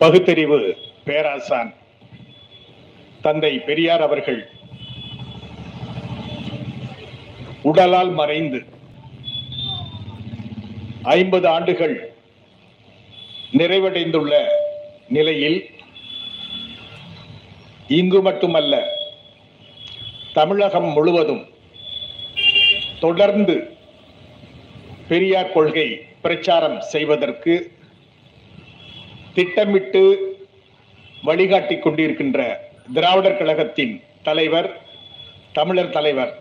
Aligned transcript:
பகுத்தறிவு 0.00 0.58
பேராசான். 1.04 1.70
தந்தை 3.22 3.58
பெரியார் 3.58 4.00
அவர்கள் 4.00 4.38
உடலால் 7.62 8.10
மறைந்து 8.10 8.58
ஐம்பது 11.02 11.48
ஆண்டுகள் 11.48 11.96
நிறைவடைந்துள்ள 13.58 14.32
நிலையில் 15.08 15.58
இங்கு 17.88 18.22
மட்டுமல்ல 18.22 18.74
தமிழகம் 20.32 20.90
முழுவதும் 20.92 21.44
தொடர்ந்து 23.00 23.56
பெரியார் 25.08 25.52
கொள்கை 25.52 25.88
பிரச்சாரம் 26.22 26.80
செய்வதற்கு 26.80 27.54
திட்டமிட்டு 29.38 30.02
வழிகாட்டி 31.22 31.74
கொண்டிருக்கின்ற 31.78 32.38
திராவிடர் 32.94 33.36
கழகத்தின் 33.36 33.92
தலைவர் 34.22 34.68
தமிழர் 35.52 35.90
தலைவர் 35.90 36.32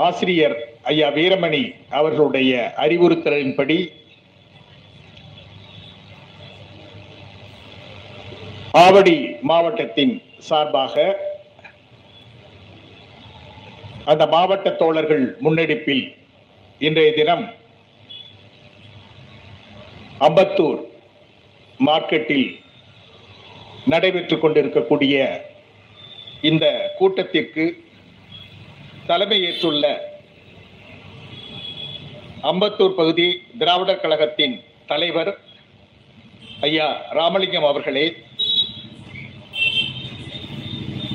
ஆசிரியர் 0.00 0.54
ஐயா 0.84 1.08
வீரமணி 1.08 1.62
அவர்களுடைய 1.90 2.52
அறிவுறுத்தலின்படி 2.76 3.78
ஆவடி 8.80 9.16
மாவட்டத்தின் 9.42 10.14
சார்பாக 10.40 10.94
அந்த 14.04 14.24
மாவட்ட 14.26 14.70
தோழர்கள் 14.74 15.24
முன்னெடுப்பில் 15.40 16.04
இன்றைய 16.80 17.10
தினம் 17.12 17.44
அம்பத்தூர் 20.20 20.80
மார்க்கெட்டில் 21.80 22.48
நடைபெற்று 23.84 24.36
கொண்டிருக்கக்கூடிய 24.38 25.16
இந்த 26.42 26.66
கூட்டத்திற்கு 26.98 27.64
தலைமையேற்றுள்ள 29.06 29.84
அம்பத்தூர் 32.42 32.94
பகுதி 32.94 33.28
திராவிடர் 33.58 34.02
கழகத்தின் 34.02 34.56
தலைவர் 34.86 35.32
ஐயா 36.60 36.88
ராமலிங்கம் 37.10 37.66
அவர்களே 37.66 38.06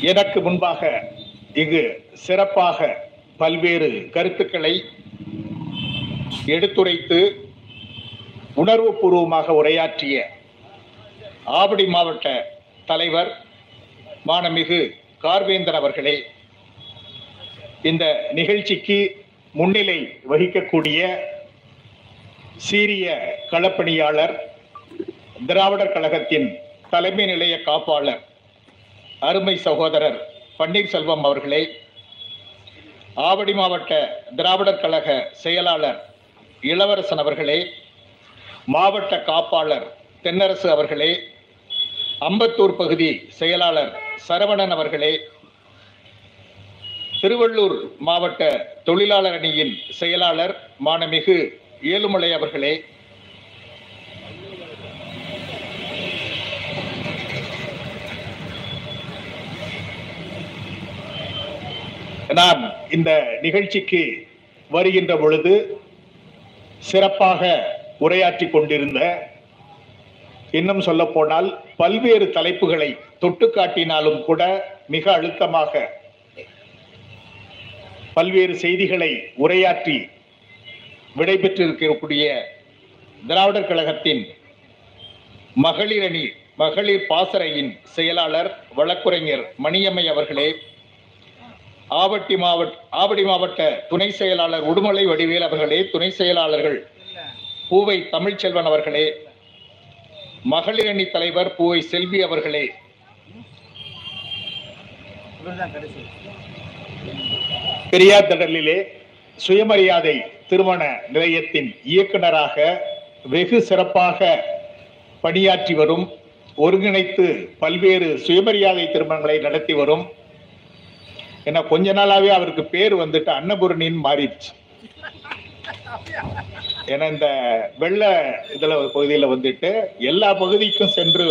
எனக்கு 0.03 0.40
முன்பாக 0.42 0.90
இங்கு 1.53 1.84
சிறப்பாக 2.25 2.88
பல்வேறு 3.38 3.90
கருத்துக்களை 4.09 4.73
எடுத்துரைத்து 6.47 7.20
உணர்வுபூர்வமாக 8.56 9.53
உரையாற்றிய 9.53 10.18
ஆவடி 11.54 11.86
மாவட்ட 11.86 12.28
தலைவர் 12.88 13.32
மானமிகு 14.26 14.80
கார்வேந்தர் 15.22 15.78
அவர்களே 15.80 16.16
இந்த 17.82 18.06
நிகழ்ச்சிக்கு 18.32 18.98
முன்னிலை 19.56 20.00
வகிக்கக்கூடிய 20.26 21.02
சீரிய 22.58 23.06
களப்பணியாளர் 23.50 24.36
திராவிடர் 25.48 25.94
கழகத்தின் 25.94 26.48
தலைமை 26.90 27.26
நிலைய 27.26 27.56
காப்பாளர் 27.66 28.24
அருமை 29.20 29.56
சகோதரர் 29.58 30.20
பன்னீர்செல்வம் 30.58 31.26
அவர்களே 31.26 31.62
ஆவடி 33.24 33.54
மாவட்ட 33.54 33.94
திராவிடர் 34.36 34.82
கழக 34.82 35.09
செயலாளர் 35.34 36.00
இளவரசன் 36.64 37.18
அவர்களே 37.18 37.59
மாவட்ட 38.68 39.16
காப்பாளர் 39.24 39.88
தென்னரசு 40.24 40.68
அவர்களே 40.72 41.12
அம்பத்தூர் 42.22 42.76
பகுதி 42.76 43.08
செயலாளர் 43.30 43.94
சரவணன் 44.28 44.72
அவர்களே 44.72 45.14
திருவள்ளூர் 47.20 47.76
மாவட்ட 48.00 48.42
தொழிலாளர் 48.84 49.38
அணியின் 49.40 49.74
செயலாளர் 49.90 50.54
மானமிகு 50.86 51.38
ஏழுமலை 51.86 52.30
அவர்களே 52.34 52.74
நான் 62.34 62.64
இந்த 62.92 63.12
நிகழ்ச்சிக்கு 63.42 64.04
வருகின்ற 64.72 65.14
பொழுது 65.18 65.54
சிறப்பாக 66.81 67.42
உரையாற்றி 68.00 68.46
கொண்டிருந்த 68.50 69.02
இன்னும் 70.56 70.82
சொல்ல 70.82 71.04
போனால் 71.08 71.48
பல்வேறு 71.76 72.26
தலைப்புகளை 72.34 72.90
தொட்டு 73.20 73.48
காட்டினாலும் 73.50 74.20
கூட 74.24 74.42
மிக 74.88 75.06
அழுத்தமாக 75.12 75.74
பல்வேறு 78.14 78.54
செய்திகளை 78.56 79.12
உரையாற்றி 79.38 79.98
விடைபெற்றிருக்கக்கூடிய 81.16 82.26
திராவிடர் 83.22 83.68
கழகத்தின் 83.68 84.24
மகளிர் 85.56 86.06
அணி 86.06 86.24
மகளிர் 86.58 87.06
பாசறையின் 87.08 87.72
செயலாளர் 87.94 88.50
வழக்குரைஞர் 88.76 89.44
மணியம்மை 89.64 90.06
அவர்களே 90.08 90.48
ஆவட்டி 91.96 92.36
மாவட்ட 92.38 92.76
ஆவடி 92.96 93.24
மாவட்ட 93.24 93.62
துணை 93.90 94.10
செயலாளர் 94.12 94.64
உடுமலை 94.64 95.04
வடிவேல் 95.06 95.48
அவர்களே 95.48 95.80
துணை 95.90 96.10
செயலாளர்கள் 96.12 96.78
பூவை 97.70 97.98
தமிழ்ச்செல்வன் 98.12 98.70
அவர்களே 98.70 99.06
மகளிர் 100.53 100.89
அணி 100.89 101.06
தலைவர் 101.13 101.50
பூவை 101.57 101.79
செல்வி 101.91 102.19
அவர்களே. 102.25 102.66
பெரியார் 107.94 108.28
திடலிலே 108.29 108.78
சுயமரியாதை 109.45 110.16
திருமண 110.50 110.81
நிலையத்தின் 111.13 111.69
இயக்குனராக 111.94 112.66
வெகு 113.33 113.59
சிறப்பாக 113.69 114.29
பணியாற்றி 115.23 115.73
வரும் 115.81 116.06
ஒருங்கிணைத்து 116.66 117.25
பல்வேறு 117.63 118.09
சுயமரியாதை 118.25 118.85
திருமணங்களை 118.94 119.38
நடத்தி 119.47 119.73
வரும். 119.81 120.06
ஏன்னா 121.47 121.62
கொஞ்ச 121.72 121.94
நாளாவே 122.00 122.29
அவருக்கு 122.38 122.66
பேர் 122.75 122.95
வந்துட்டு 123.03 123.31
அன்னபூரணின்னு 123.39 124.00
மாறிடுச்சு. 124.07 124.51
ஏன்னா 126.94 127.06
இந்த 127.13 127.28
வெள்ள 127.81 128.03
இதுல 128.56 128.73
பகுதியில் 128.96 129.31
வந்துட்டு 129.34 129.69
எல்லா 130.12 130.29
பகுதிக்கும் 130.41 130.94
சென்று 130.97 131.25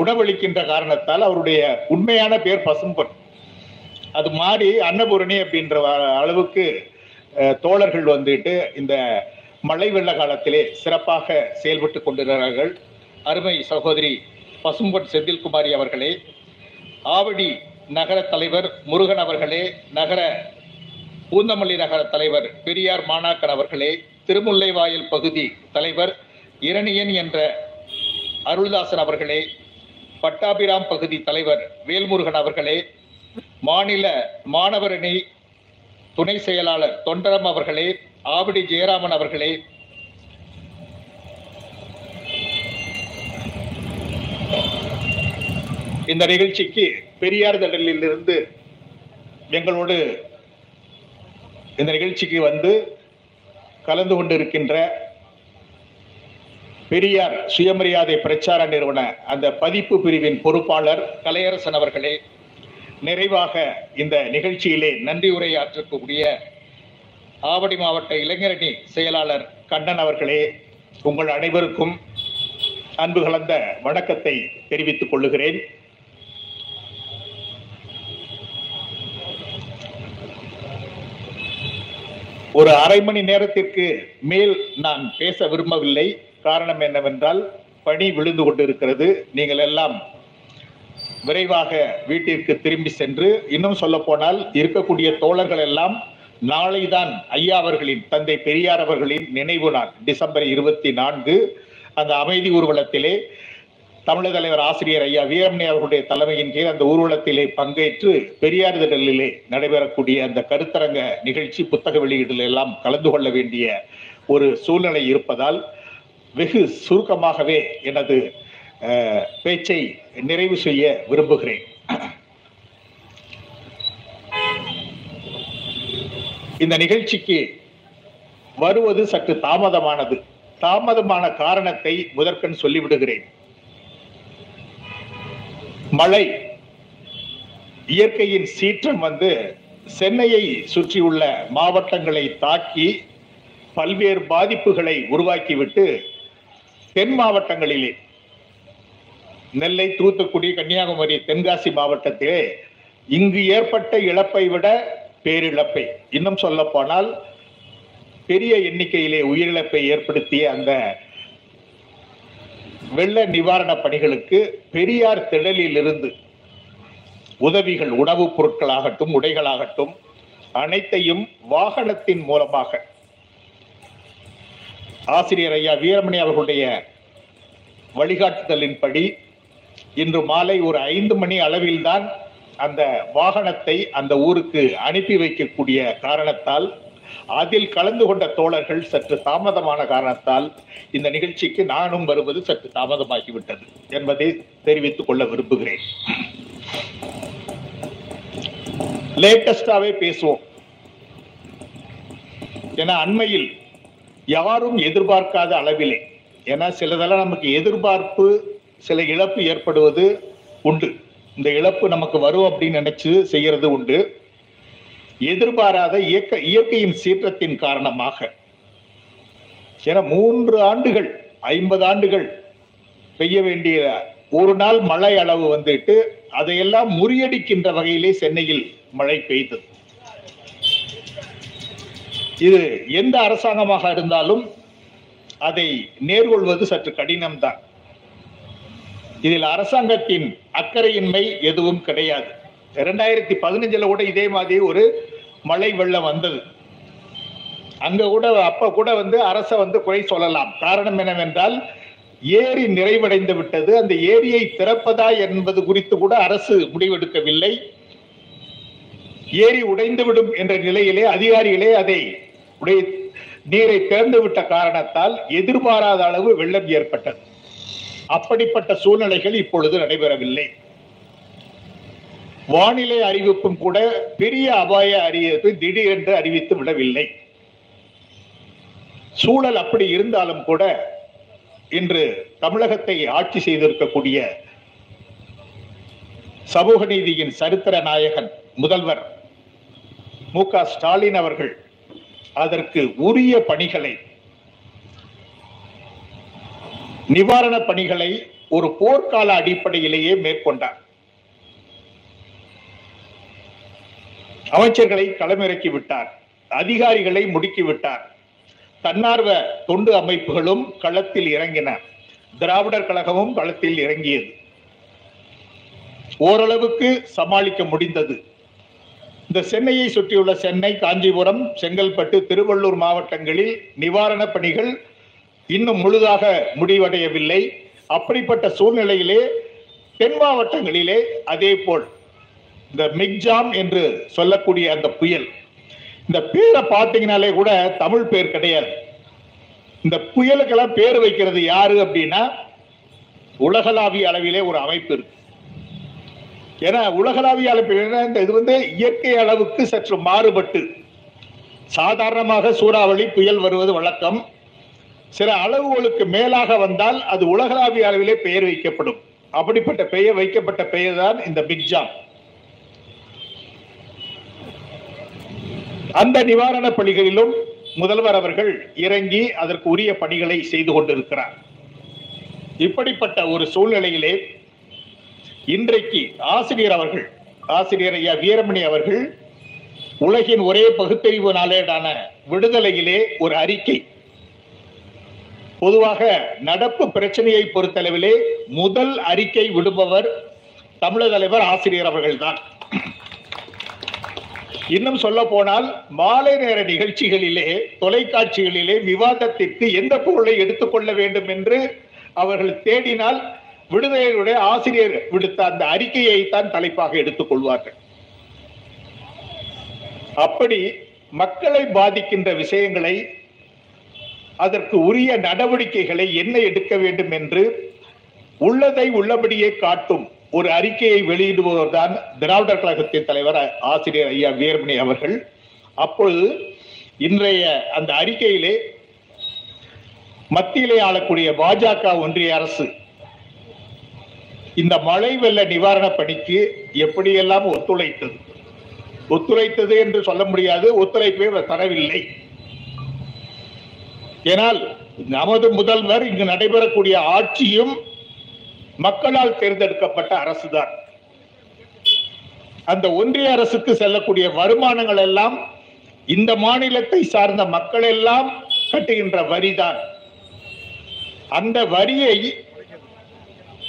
உணவளிக்கின்ற 0.00 0.60
காரணத்தால் 0.72 1.26
அவருடைய 1.28 1.60
உண்மையான 1.94 2.34
பேர் 2.46 2.66
பசும்பொன். 2.68 3.12
அது 4.18 4.30
மாறி 4.40 4.68
அன்னபூரணி 4.88 5.36
அப்படின்ற 5.44 5.76
அளவுக்கு 6.20 6.64
தோழர்கள் 7.64 8.06
வந்துட்டு 8.14 8.54
இந்த 8.80 8.94
மழை 9.70 9.88
வெள்ள 9.96 10.10
காலத்திலே 10.20 10.62
சிறப்பாக 10.82 11.36
செயல்பட்டு 11.62 11.98
கொண்டிருக்கிறார்கள். 12.02 12.72
அருமை 13.30 13.56
சகோதரி 13.72 14.12
பசும்பொன் 14.64 15.10
செந்தில்குமாரி 15.12 15.70
அவர்களே 15.78 16.10
ஆவடி 17.16 17.50
நகர 17.98 18.18
தலைவர் 18.32 18.68
முருகன் 18.90 19.22
அவர்களே 19.24 19.62
நகர 19.98 20.20
பூந்தமல்லி 21.30 21.76
நகர 21.84 22.00
தலைவர் 22.14 22.48
பெரியார் 22.64 23.04
மாணாக்கன் 23.10 23.54
அவர்களே 23.56 23.92
திருமுல்லைவாயில் 24.28 25.08
பகுதி 25.08 25.44
தலைவர் 25.72 26.12
இரணியன் 26.60 27.12
என்ற 27.14 27.38
அருள்தாசன் 28.44 29.02
அவர்களே 29.02 29.40
பட்டாபிராம் 30.20 30.88
பகுதி 30.88 31.16
தலைவர் 31.22 31.62
வேல்முருகன் 31.86 32.38
அவர்களே 32.40 32.76
மாநில 33.60 34.06
மாணவரணி 34.52 35.14
துணை 36.16 36.36
செயலாளர் 36.38 36.96
தொண்டரம் 37.04 37.46
அவர்களே 37.46 37.88
ஆவடி 38.30 38.62
ஜெயராமன் 38.70 39.14
அவர்களே 39.14 39.52
இந்த 46.12 46.24
நிகழ்ச்சிக்கு 46.26 46.84
பெரியார் 47.18 47.58
திடலில் 47.58 48.02
இருந்து 48.02 48.36
எங்களோடு 49.50 49.96
இந்த 51.76 51.90
நிகழ்ச்சிக்கு 51.92 52.38
வந்து 52.40 52.72
கலந்து 53.86 54.14
கொண்டிருக்கின்ற 54.16 54.74
பெரியார் 56.88 57.36
சுயமரியாதை 57.46 58.16
பிரச்சார 58.24 58.60
நிறுவன 58.66 59.00
அந்த 59.26 59.46
பதிப்பு 59.62 59.96
பிரிவின் 60.00 60.38
பொறுப்பாளர் 60.44 61.02
கலையரசன் 61.24 61.78
அவர்களே 61.78 62.14
நிறைவாக 63.08 63.54
இந்த 64.02 64.16
நிகழ்ச்சியிலே 64.34 64.90
நன்றி 65.08 65.30
உரையாற்றக்கூடிய 65.36 66.24
ஆவடி 67.52 67.76
மாவட்ட 67.76 68.12
இளைஞரணி 68.24 68.70
செயலாளர் 68.94 69.46
கண்ணன் 69.70 70.02
அவர்களே 70.04 70.40
உங்கள் 71.02 71.28
அனைவருக்கும் 71.28 71.94
அன்பு 72.96 73.20
கலந்த 73.22 73.52
வணக்கத்தை 73.82 74.34
தெரிவித்துக் 74.68 75.10
கொள்ளுகிறேன். 75.10 75.58
ஒரு 82.58 82.70
அரை 82.84 82.96
மணி 83.06 83.20
நேரத்திற்கு 83.28 83.84
மேல் 84.30 84.52
நான் 84.84 85.04
பேச 85.18 85.46
விரும்பவில்லை. 85.52 86.04
காரணம் 86.46 86.82
என்னவென்றால் 86.86 87.40
பணி 87.86 88.06
விழுந்து 88.16 88.42
கொண்டிருக்கிறது. 88.44 89.06
நீங்கள் 89.38 89.62
எல்லாம் 89.66 89.94
விரைவாக 91.28 91.70
வீட்டிற்கு 92.08 92.52
திரும்பி 92.64 92.90
சென்று 92.98 93.28
இன்னும் 93.56 93.78
சொல்ல 93.82 93.98
போனால் 94.08 94.38
இருக்கக்கூடிய 94.60 95.10
தோழர்கள் 95.22 95.62
எல்லாம் 95.68 95.94
நாளைதான் 96.52 97.12
ஐயா 97.38 97.56
அவர்களின் 97.62 98.04
தந்தை 98.12 98.36
பெரியார் 98.48 98.82
அவர்களின் 98.86 99.26
நினைவு 99.38 99.70
நாள் 99.76 99.90
டிசம்பர் 100.08 100.46
இருபத்தி 100.54 100.92
நான்கு. 101.00 101.36
அந்த 102.00 102.12
அமைதி 102.24 102.50
ஊர்வலத்திலே 102.58 103.14
தமிழக 104.06 104.32
தலைவர் 104.34 104.62
ஆசிரியர் 104.68 105.02
ஐயா 105.02 105.22
வீரமணி 105.30 105.64
அவர்களுடைய 105.66 106.02
தலைமையின் 106.06 106.50
கீழ் 106.54 106.70
அந்த 106.70 106.84
ஊர்வலத்திலே 106.92 107.44
பங்கேற்று 107.58 108.12
பெரியார் 108.40 108.78
திடலிலே 108.80 109.28
நடைபெறக்கூடிய 109.50 110.16
அந்த 110.26 110.40
கருத்தரங்க 110.50 111.00
நிகழ்ச்சி 111.26 111.62
புத்தக 111.72 111.98
வெளியீடுல 112.04 112.46
எல்லாம் 112.50 112.72
கலந்து 112.84 113.10
கொள்ள 113.10 113.28
வேண்டிய 113.36 113.66
ஒரு 114.26 114.46
சூழ்நிலை 114.64 115.02
இருப்பதால் 115.06 115.58
வெகு 116.34 116.62
சுருக்கமாகவே 116.86 117.58
எனது 117.90 118.16
பேச்சை 119.42 119.78
நிறைவு 120.30 120.56
செய்ய 120.56 120.82
விரும்புகிறேன். 121.10 121.62
இந்த 126.58 126.76
நிகழ்ச்சிக்கு 126.84 127.38
வருவது 128.56 129.04
சற்று 129.12 129.36
தாமதமானது. 129.46 130.18
தாமதமான 130.64 131.24
காரணத்தை 131.36 131.94
முதற்கண் 132.18 132.60
சொல்லிவிடுகிறேன். 132.62 133.24
மழை. 135.92 136.24
இயற்கையின் 137.86 138.46
சீற்றம் 138.56 138.98
வந்து 138.98 139.30
சென்னையை 139.98 140.44
சுற்றியுள்ள 140.64 141.22
மாவட்டங்களை 141.50 142.24
தாக்கி 142.38 142.86
பல்வேறு 143.76 144.20
பாதிப்புகளை 144.30 144.96
உருவாக்கிவிட்டு 145.08 145.84
தென் 146.96 147.14
மாவட்டங்களிலே 147.18 147.92
நெல்லை 149.52 149.86
தூத்துக்குடி 149.96 150.48
கன்னியாகுமரி 150.54 151.16
தென்காசி 151.26 151.70
மாவட்டத்திலே 151.72 152.40
இங்கு 153.08 153.40
ஏற்பட்ட 153.46 153.98
இழப்பை 154.00 154.44
விட 154.48 154.66
பேரிழப்பை 155.22 155.84
இன்னும் 156.10 156.36
சொல்ல 156.36 156.60
போனால் 156.64 157.08
பெரிய 158.26 158.54
எண்ணிக்கையிலே 158.68 159.20
உயிரிழப்பை 159.22 159.82
ஏற்படுத்திய 159.88 160.50
அந்த 160.50 160.72
வெள்ள 162.94 163.18
நிவாரண 163.26 163.72
பணிகளுக்கு 163.76 164.38
பெரியார் 164.70 165.26
திடலில் 165.28 165.76
இருந்து 165.76 166.08
உதவிகள் 167.40 167.92
உணவுப் 167.92 168.34
பொருட்களாகட்டும் 168.36 169.12
உடைகளாகட்டும் 169.12 169.92
அனைத்தையும் 170.54 171.22
வாகனத்தின் 171.48 172.22
மூலமாக 172.24 172.80
ஆசிரியர் 175.10 175.52
ஐயா 175.52 175.74
வீரமணி 175.74 176.18
அவர்களுடைய 176.18 176.64
வழிகாட்டுதலின்படி 177.94 179.04
இன்று 179.94 180.20
மாலை 180.22 180.56
ஒரு 180.60 180.78
ஐந்து 180.90 181.14
மணி 181.16 181.36
அளவில்தான் 181.38 182.04
அந்த 182.56 182.82
வாகனத்தை 183.14 183.76
அந்த 183.92 184.12
ஊருக்கு 184.18 184.62
அனுப்பி 184.80 185.16
வைக்கக்கூடிய 185.16 185.78
காரணத்தால் 186.00 186.66
அதில் 187.26 187.68
கலந்து 187.68 188.06
கொண்ட 188.06 188.26
தோழர்கள் 188.26 188.82
சற்று 188.82 189.20
தாமதமான 189.24 189.86
காரணத்தால் 189.86 190.52
இந்த 190.90 191.10
நிகழ்ச்சிக்கு 191.10 191.64
நானும் 191.64 192.04
வருவது 192.04 192.42
சற்று 192.42 192.70
தாமதமாகிவிட்டது 192.74 193.66
என்பதை 193.88 194.44
தெரிவித்துக் 194.64 195.06
கொள்ள 195.06 195.24
விரும்புகிறேன். 195.24 195.78
லேட்டஸ்டாவே 199.16 199.90
பேசுவோம். 200.02 200.40
ஏன்னா 202.76 202.90
அண்மையில் 202.90 203.52
யாரும் 204.26 204.78
எதிர்பார்க்காத 204.78 205.52
அளவிலே 205.62 205.98
ஏன்னா 206.44 206.74
சிலதெல்லாம் 206.78 207.24
நமக்கு 207.26 207.52
எதிர்பார்ப்பு 207.52 208.58
சில 208.78 209.02
இழப்பு 209.02 209.44
ஏற்படுவது 209.44 210.34
உண்டு. 210.62 210.94
இந்த 211.36 211.50
இழப்பு 211.50 211.88
நமக்கு 211.88 212.18
வரும் 212.18 212.42
அப்படின்னு 212.42 212.80
நினைச்சு 212.80 213.22
செய்யறது 213.22 213.72
உண்டு. 213.72 214.21
எதிர்பாராத 215.30 215.94
இயக்க 216.00 216.38
இயற்கையின் 216.50 216.96
சீற்றத்தின் 217.02 217.56
காரணமாக. 217.64 218.18
ஏன்னா 219.84 220.02
மூன்று 220.08 220.56
ஆண்டுகள் 220.60 221.08
ஐம்பது 221.40 221.84
ஆண்டுகள் 221.84 222.26
பெய்ய 223.16 223.42
வேண்டிய 223.42 223.78
ஒரு 224.30 224.54
நாள் 224.54 224.80
மழை 224.80 225.12
அளவு 225.22 225.44
வந்துட்டு 225.56 225.94
அதையெல்லாம் 226.30 226.90
முறியடிக்கின்ற 227.00 227.72
வகையிலே 227.72 228.12
சென்னையில் 228.12 228.64
மழை 228.92 229.18
பெய்தது. 229.18 229.64
இது 232.38 232.60
எந்த 233.00 233.16
அரசாங்கமாக 233.20 233.90
இருந்தாலும் 233.90 234.44
அதை 235.38 235.88
நேர்கொள்வது 236.06 236.62
சற்று 236.62 236.90
கடினம்தான். 236.96 237.58
இதில் 239.26 239.46
அரசாங்கத்தின் 239.54 240.38
அக்கறையின்மை 240.60 241.24
எதுவும் 241.40 241.82
கிடையாது. 241.88 242.30
இரண்டாயிரத்தி 242.74 243.34
பதினஞ்சுல 243.42 243.84
கூட 243.84 244.02
இதே 244.02 244.28
மாதிரி 244.28 244.60
ஒரு 244.60 245.08
மழை 245.42 245.72
வெள்ளம் 245.72 246.02
வந்தது. 246.02 246.42
அங்க 247.78 248.08
கூட 248.08 248.42
அப்ப 248.42 248.70
கூட 248.70 248.94
வந்து 248.94 249.22
அரச 249.22 249.56
வந்து 249.56 249.82
குறை 249.82 250.02
சொல்லலாம். 250.02 250.54
காரணம் 250.60 250.98
என்னவென்றால் 250.98 251.62
ஏரி 252.22 252.64
நிறைவடைந்து 252.64 253.34
விட்டது. 253.36 253.76
அந்த 253.76 253.94
ஏரியை 253.94 254.54
திறப்பதா 254.58 255.18
என்பது 255.18 255.64
குறித்து 255.64 255.98
கூட 255.98 256.16
அரசு 256.16 256.60
முடிவெடுக்கவில்லை. 256.60 257.58
ஏரி 259.30 259.62
உடைந்துவிடும் 259.62 260.36
என்ற 260.36 260.56
நிலையிலே 260.56 261.02
அதிகாரிகளே 261.02 261.72
அதை 261.72 262.18
உடைய 262.58 262.82
நீரை 263.50 263.86
திறந்து 263.86 264.22
விட்ட 264.22 264.44
காரணத்தால் 264.44 265.20
எதிர்பாராத 265.28 266.04
அளவு 266.04 266.36
வெள்ளம் 266.36 266.68
ஏற்பட்டது. 266.68 267.18
அப்படிப்பட்ட 268.06 268.74
சூழ்நிலைகள் 268.74 269.34
இப்பொழுது 269.34 269.78
நடைபெறவில்லை. 269.78 270.46
வானிலை 272.52 272.98
அறிவிப்பும் 273.08 273.58
கூட 273.64 273.78
பெரிய 274.20 274.46
அபாய 274.62 274.90
அறிவிப்பு 275.08 275.48
திடீரென்று 275.62 276.12
அறிவித்து 276.20 276.54
விடவில்லை. 276.60 277.04
சூழல் 279.22 279.58
அப்படி 279.62 279.86
இருந்தாலும் 279.94 280.42
கூட 280.48 280.62
இன்று 281.78 282.02
தமிழகத்தை 282.44 282.96
ஆட்சி 283.18 283.40
செய்திருக்கக்கூடிய 283.46 284.18
சமூக 286.54 286.84
நீதியின் 286.92 287.34
சரித்திர 287.40 287.74
நாயகன் 287.88 288.30
முதல்வர் 288.62 289.02
மு 290.34 290.42
க 290.52 290.64
ஸ்டாலின் 290.72 291.18
அவர்கள் 291.20 291.52
அதற்கு 292.44 292.82
உரிய 293.08 293.34
பணிகளை 293.50 293.94
நிவாரண 297.16 297.54
பணிகளை 297.70 298.10
ஒரு 298.56 298.68
போர்க்கால 298.80 299.28
அடிப்படையிலேயே 299.40 300.14
மேற்கொண்டார். 300.24 300.78
அமைச்சர்களை 304.52 305.04
களமிறக்கி 305.18 305.70
விட்டார். 305.70 306.22
அதிகாரிகளை 306.48 307.24
முடுக்கி 307.24 307.60
விட்டார். 307.60 308.16
தன்னார்வ 308.82 309.32
தொண்டு 309.66 309.92
அமைப்புகளும் 309.92 310.78
களத்தில் 310.78 311.36
இறங்கின. 311.36 311.76
திராவிடர் 312.38 312.86
கழகமும் 312.86 313.34
களத்தில் 313.34 313.78
இறங்கியது. 313.78 314.24
ஓரளவுக்கு 316.18 317.00
சமாளிக்க 317.04 317.64
முடிந்தது. 317.64 318.24
இந்த 319.22 319.42
சென்னையை 319.42 319.88
சுற்றியுள்ள 319.88 320.34
சென்னை 320.34 320.78
காஞ்சிபுரம் 320.78 321.46
செங்கல்பட்டு 321.60 322.20
திருவள்ளூர் 322.28 322.76
மாவட்டங்களில் 322.76 323.70
நிவாரணப் 323.80 324.32
பணிகள் 324.32 324.80
இன்னும் 325.46 325.80
முழுதாக 325.80 326.52
முடிவடையவில்லை. 326.56 327.50
அப்படிப்பட்ட 327.86 328.48
சூழ்நிலையிலே 328.48 329.28
தென் 329.96 330.20
மாவட்டங்களிலே 330.20 331.00
அதே 331.24 331.54
போல் 331.54 331.86
இந்த 332.72 332.84
மிக்ஜாம் 333.00 333.50
என்று 333.62 333.82
சொல்லக்கூடிய 334.16 334.66
அந்த 334.74 334.88
புயல். 335.00 335.26
இந்த 336.06 336.20
பேரை 336.32 336.62
பார்த்தீங்கனாலே 336.74 337.30
கூட 337.38 337.50
தமிழ் 337.82 338.10
பேர் 338.12 338.34
கிடையாது. 338.34 338.70
இந்த 339.86 339.96
புயலுக்கெல்லாம் 340.14 340.76
பேர் 340.78 340.98
வைக்கிறது 341.04 341.40
யாரு 341.42 341.76
அப்படின்னா 341.84 342.22
உலகளாவிய 343.46 344.08
அளவிலே 344.10 344.40
ஒரு 344.50 344.58
அமைப்பு 344.64 344.92
இருக்கு. 344.96 345.16
ஏன்னா 346.66 346.80
உலகளாவிய 347.00 347.50
அளவில் 347.52 347.94
இந்த 348.08 348.18
இது 348.26 348.32
வந்து 348.32 348.54
இயற்கை 348.76 349.14
அளவுக்கு 349.22 349.62
சற்று 349.72 349.96
மாறுபட்டு 350.08 350.60
சாதாரணமாக 351.78 352.52
சூறாவளி 352.60 353.04
புயல் 353.16 353.40
வருவது 353.44 353.72
வழக்கம். 353.78 354.20
சில 355.18 355.30
அளவுகளுக்கு 355.44 356.04
மேலாக 356.16 356.56
வந்தால் 356.56 356.98
அது 357.14 357.24
உலகளாவிய 357.34 357.88
அளவிலே 357.88 358.14
பெயர் 358.26 358.46
வைக்கப்படும். 358.50 359.00
அப்படிப்பட்ட 359.30 359.82
பெயர் 359.94 360.16
வைக்கப்பட்ட 360.20 360.62
பெயர் 360.74 361.00
தான் 361.02 361.18
இந்த 361.28 361.40
பிக்ஜாம் 361.50 361.90
அந்த 365.92 366.22
நிவாரண 366.22 366.70
பணிகளிலும் 366.70 367.32
முதல்வர் 367.74 368.14
அவர்கள் 368.14 368.72
இறங்கி 368.76 369.32
அதற்கு 369.32 369.70
உரிய 369.70 369.96
பணிகளை 369.96 370.42
செய்து 370.42 370.72
கொண்டிருக்கிறார். 370.72 371.34
இப்படிப்பட்ட 372.58 373.26
ஒரு 373.26 373.44
சூழ்நிலையிலே 373.54 374.18
இன்றைக்கு 375.46 376.14
ஆசிரியர் 376.18 376.72
அவர்கள் 376.72 377.10
ஆசிரியர் 377.40 377.92
ஐயா 377.92 378.14
வீரமணி 378.14 378.62
அவர்கள் 378.64 379.18
உலகின் 379.98 380.38
ஒரே 380.38 380.70
பகுத்தறிவு 380.70 381.32
நாளேடான 381.32 381.94
விடுதலையிலே 382.30 382.98
ஒரு 383.18 383.36
அறிக்கை. 383.36 383.86
பொதுவாக 385.58 386.34
நடப்பு 386.40 386.90
பிரச்சனையை 386.90 387.42
பொறுத்தளவிலே 387.54 388.14
முதல் 388.46 388.98
அறிக்கை 388.98 389.50
விடுபவர் 389.50 390.08
தமிழக 390.78 391.10
தலைவர் 391.10 391.40
ஆசிரியர் 391.40 391.86
அவர்கள்தான். 391.86 392.40
இன்னும் 394.76 395.02
சொல்ல 395.04 395.20
போனால் 395.24 395.66
மாலை 396.00 396.32
நேர 396.42 396.58
நிகழ்ச்சிகளிலே 396.72 397.46
தொலைக்காட்சிகளிலே 397.82 398.76
விவாதத்திற்கு 398.90 399.66
எந்த 399.80 399.94
பொருளை 400.04 400.34
எடுத்துக்கொள்ள 400.44 400.90
வேண்டும் 401.00 401.30
என்று 401.34 401.58
அவர்கள் 402.22 402.60
தேடினால் 402.66 403.18
விடுதலையுடைய 403.74 404.36
ஆசிரியர் 404.52 404.96
விடுத்த 405.12 405.38
அந்த 405.50 405.62
அறிக்கையை 405.74 406.18
தான் 406.34 406.50
தலைப்பாக 406.50 406.96
எடுத்துக் 407.02 407.30
கொள்வார்கள். 407.30 407.76
அப்படி 410.26 410.60
மக்களை 411.20 411.62
பாதிக்கின்ற 411.76 412.30
விஷயங்களை 412.42 412.94
அதற்கு 414.44 414.76
உரிய 414.88 415.10
நடவடிக்கைகளை 415.26 416.06
என்ன 416.22 416.34
எடுக்க 416.48 416.76
வேண்டும் 416.84 417.12
என்று 417.18 417.42
உள்ளதை 418.40 418.86
உள்ளபடியே 419.00 419.50
காட்டும் 419.64 420.04
ஒரு 420.36 420.48
அறிக்கையை 420.52 421.02
வெளியிடுபவர்தான் 421.02 421.94
திராவிடர் 422.18 422.60
கழகத்தின் 422.60 423.04
தலைவர் 423.04 423.38
ஆசிரியர் 423.60 424.08
ஐயா 424.08 424.30
வீரமணி 424.30 424.76
அவர்கள். 424.76 425.16
அப்பொழுது 425.74 426.28
இன்றைய 426.98 427.42
அந்த 427.74 427.90
அறிக்கையிலே 427.92 428.54
மத்தியிலே 430.28 430.78
ஆளக்கூடிய 430.78 431.30
பாஜக 431.30 432.00
ஒன்றிய 432.00 432.34
அரசு 432.34 432.66
இந்த 434.54 434.78
மழை 434.78 435.16
வெள்ள 435.16 435.44
நிவாரண 435.44 435.86
பணிக்கு 435.90 436.38
எப்படியெல்லாம் 436.74 437.46
ஒத்துழைத்தது? 437.54 438.16
ஒத்துழைத்தது 439.08 439.74
என்று 439.78 440.02
சொல்ல 440.02 440.24
முடியாது 440.24 440.66
ஒத்துழைப்பே 440.84 441.28
தரவில்லை. 441.52 442.02
ஏனால் 444.24 444.60
நமது 445.08 445.46
முதல்வர் 445.50 446.08
இங்கு 446.08 446.24
நடைபெறக்கூடிய 446.24 446.96
ஆட்சியும் 446.96 447.90
மக்களால் 448.76 449.38
தேர்ந்தெடுக்கப்பட்ட 449.38 450.12
அரசுதான். 450.24 450.70
அந்த 452.64 452.92
ஒன்றிய 452.92 453.30
அரசுக்கு 453.30 453.74
செல்லக்கூடிய 453.74 454.30
வருமானங்கள் 454.30 454.96
எல்லாம் 454.96 455.36
இந்த 456.06 456.36
மாநிலத்தை 456.36 457.02
சார்ந்த 457.02 457.44
மக்கள் 457.44 457.82
எல்லாம் 457.82 458.44
கட்டுகின்ற 458.72 459.18
வரிதான். 459.28 459.78
அந்த 461.28 461.64
வரியை 461.64 462.16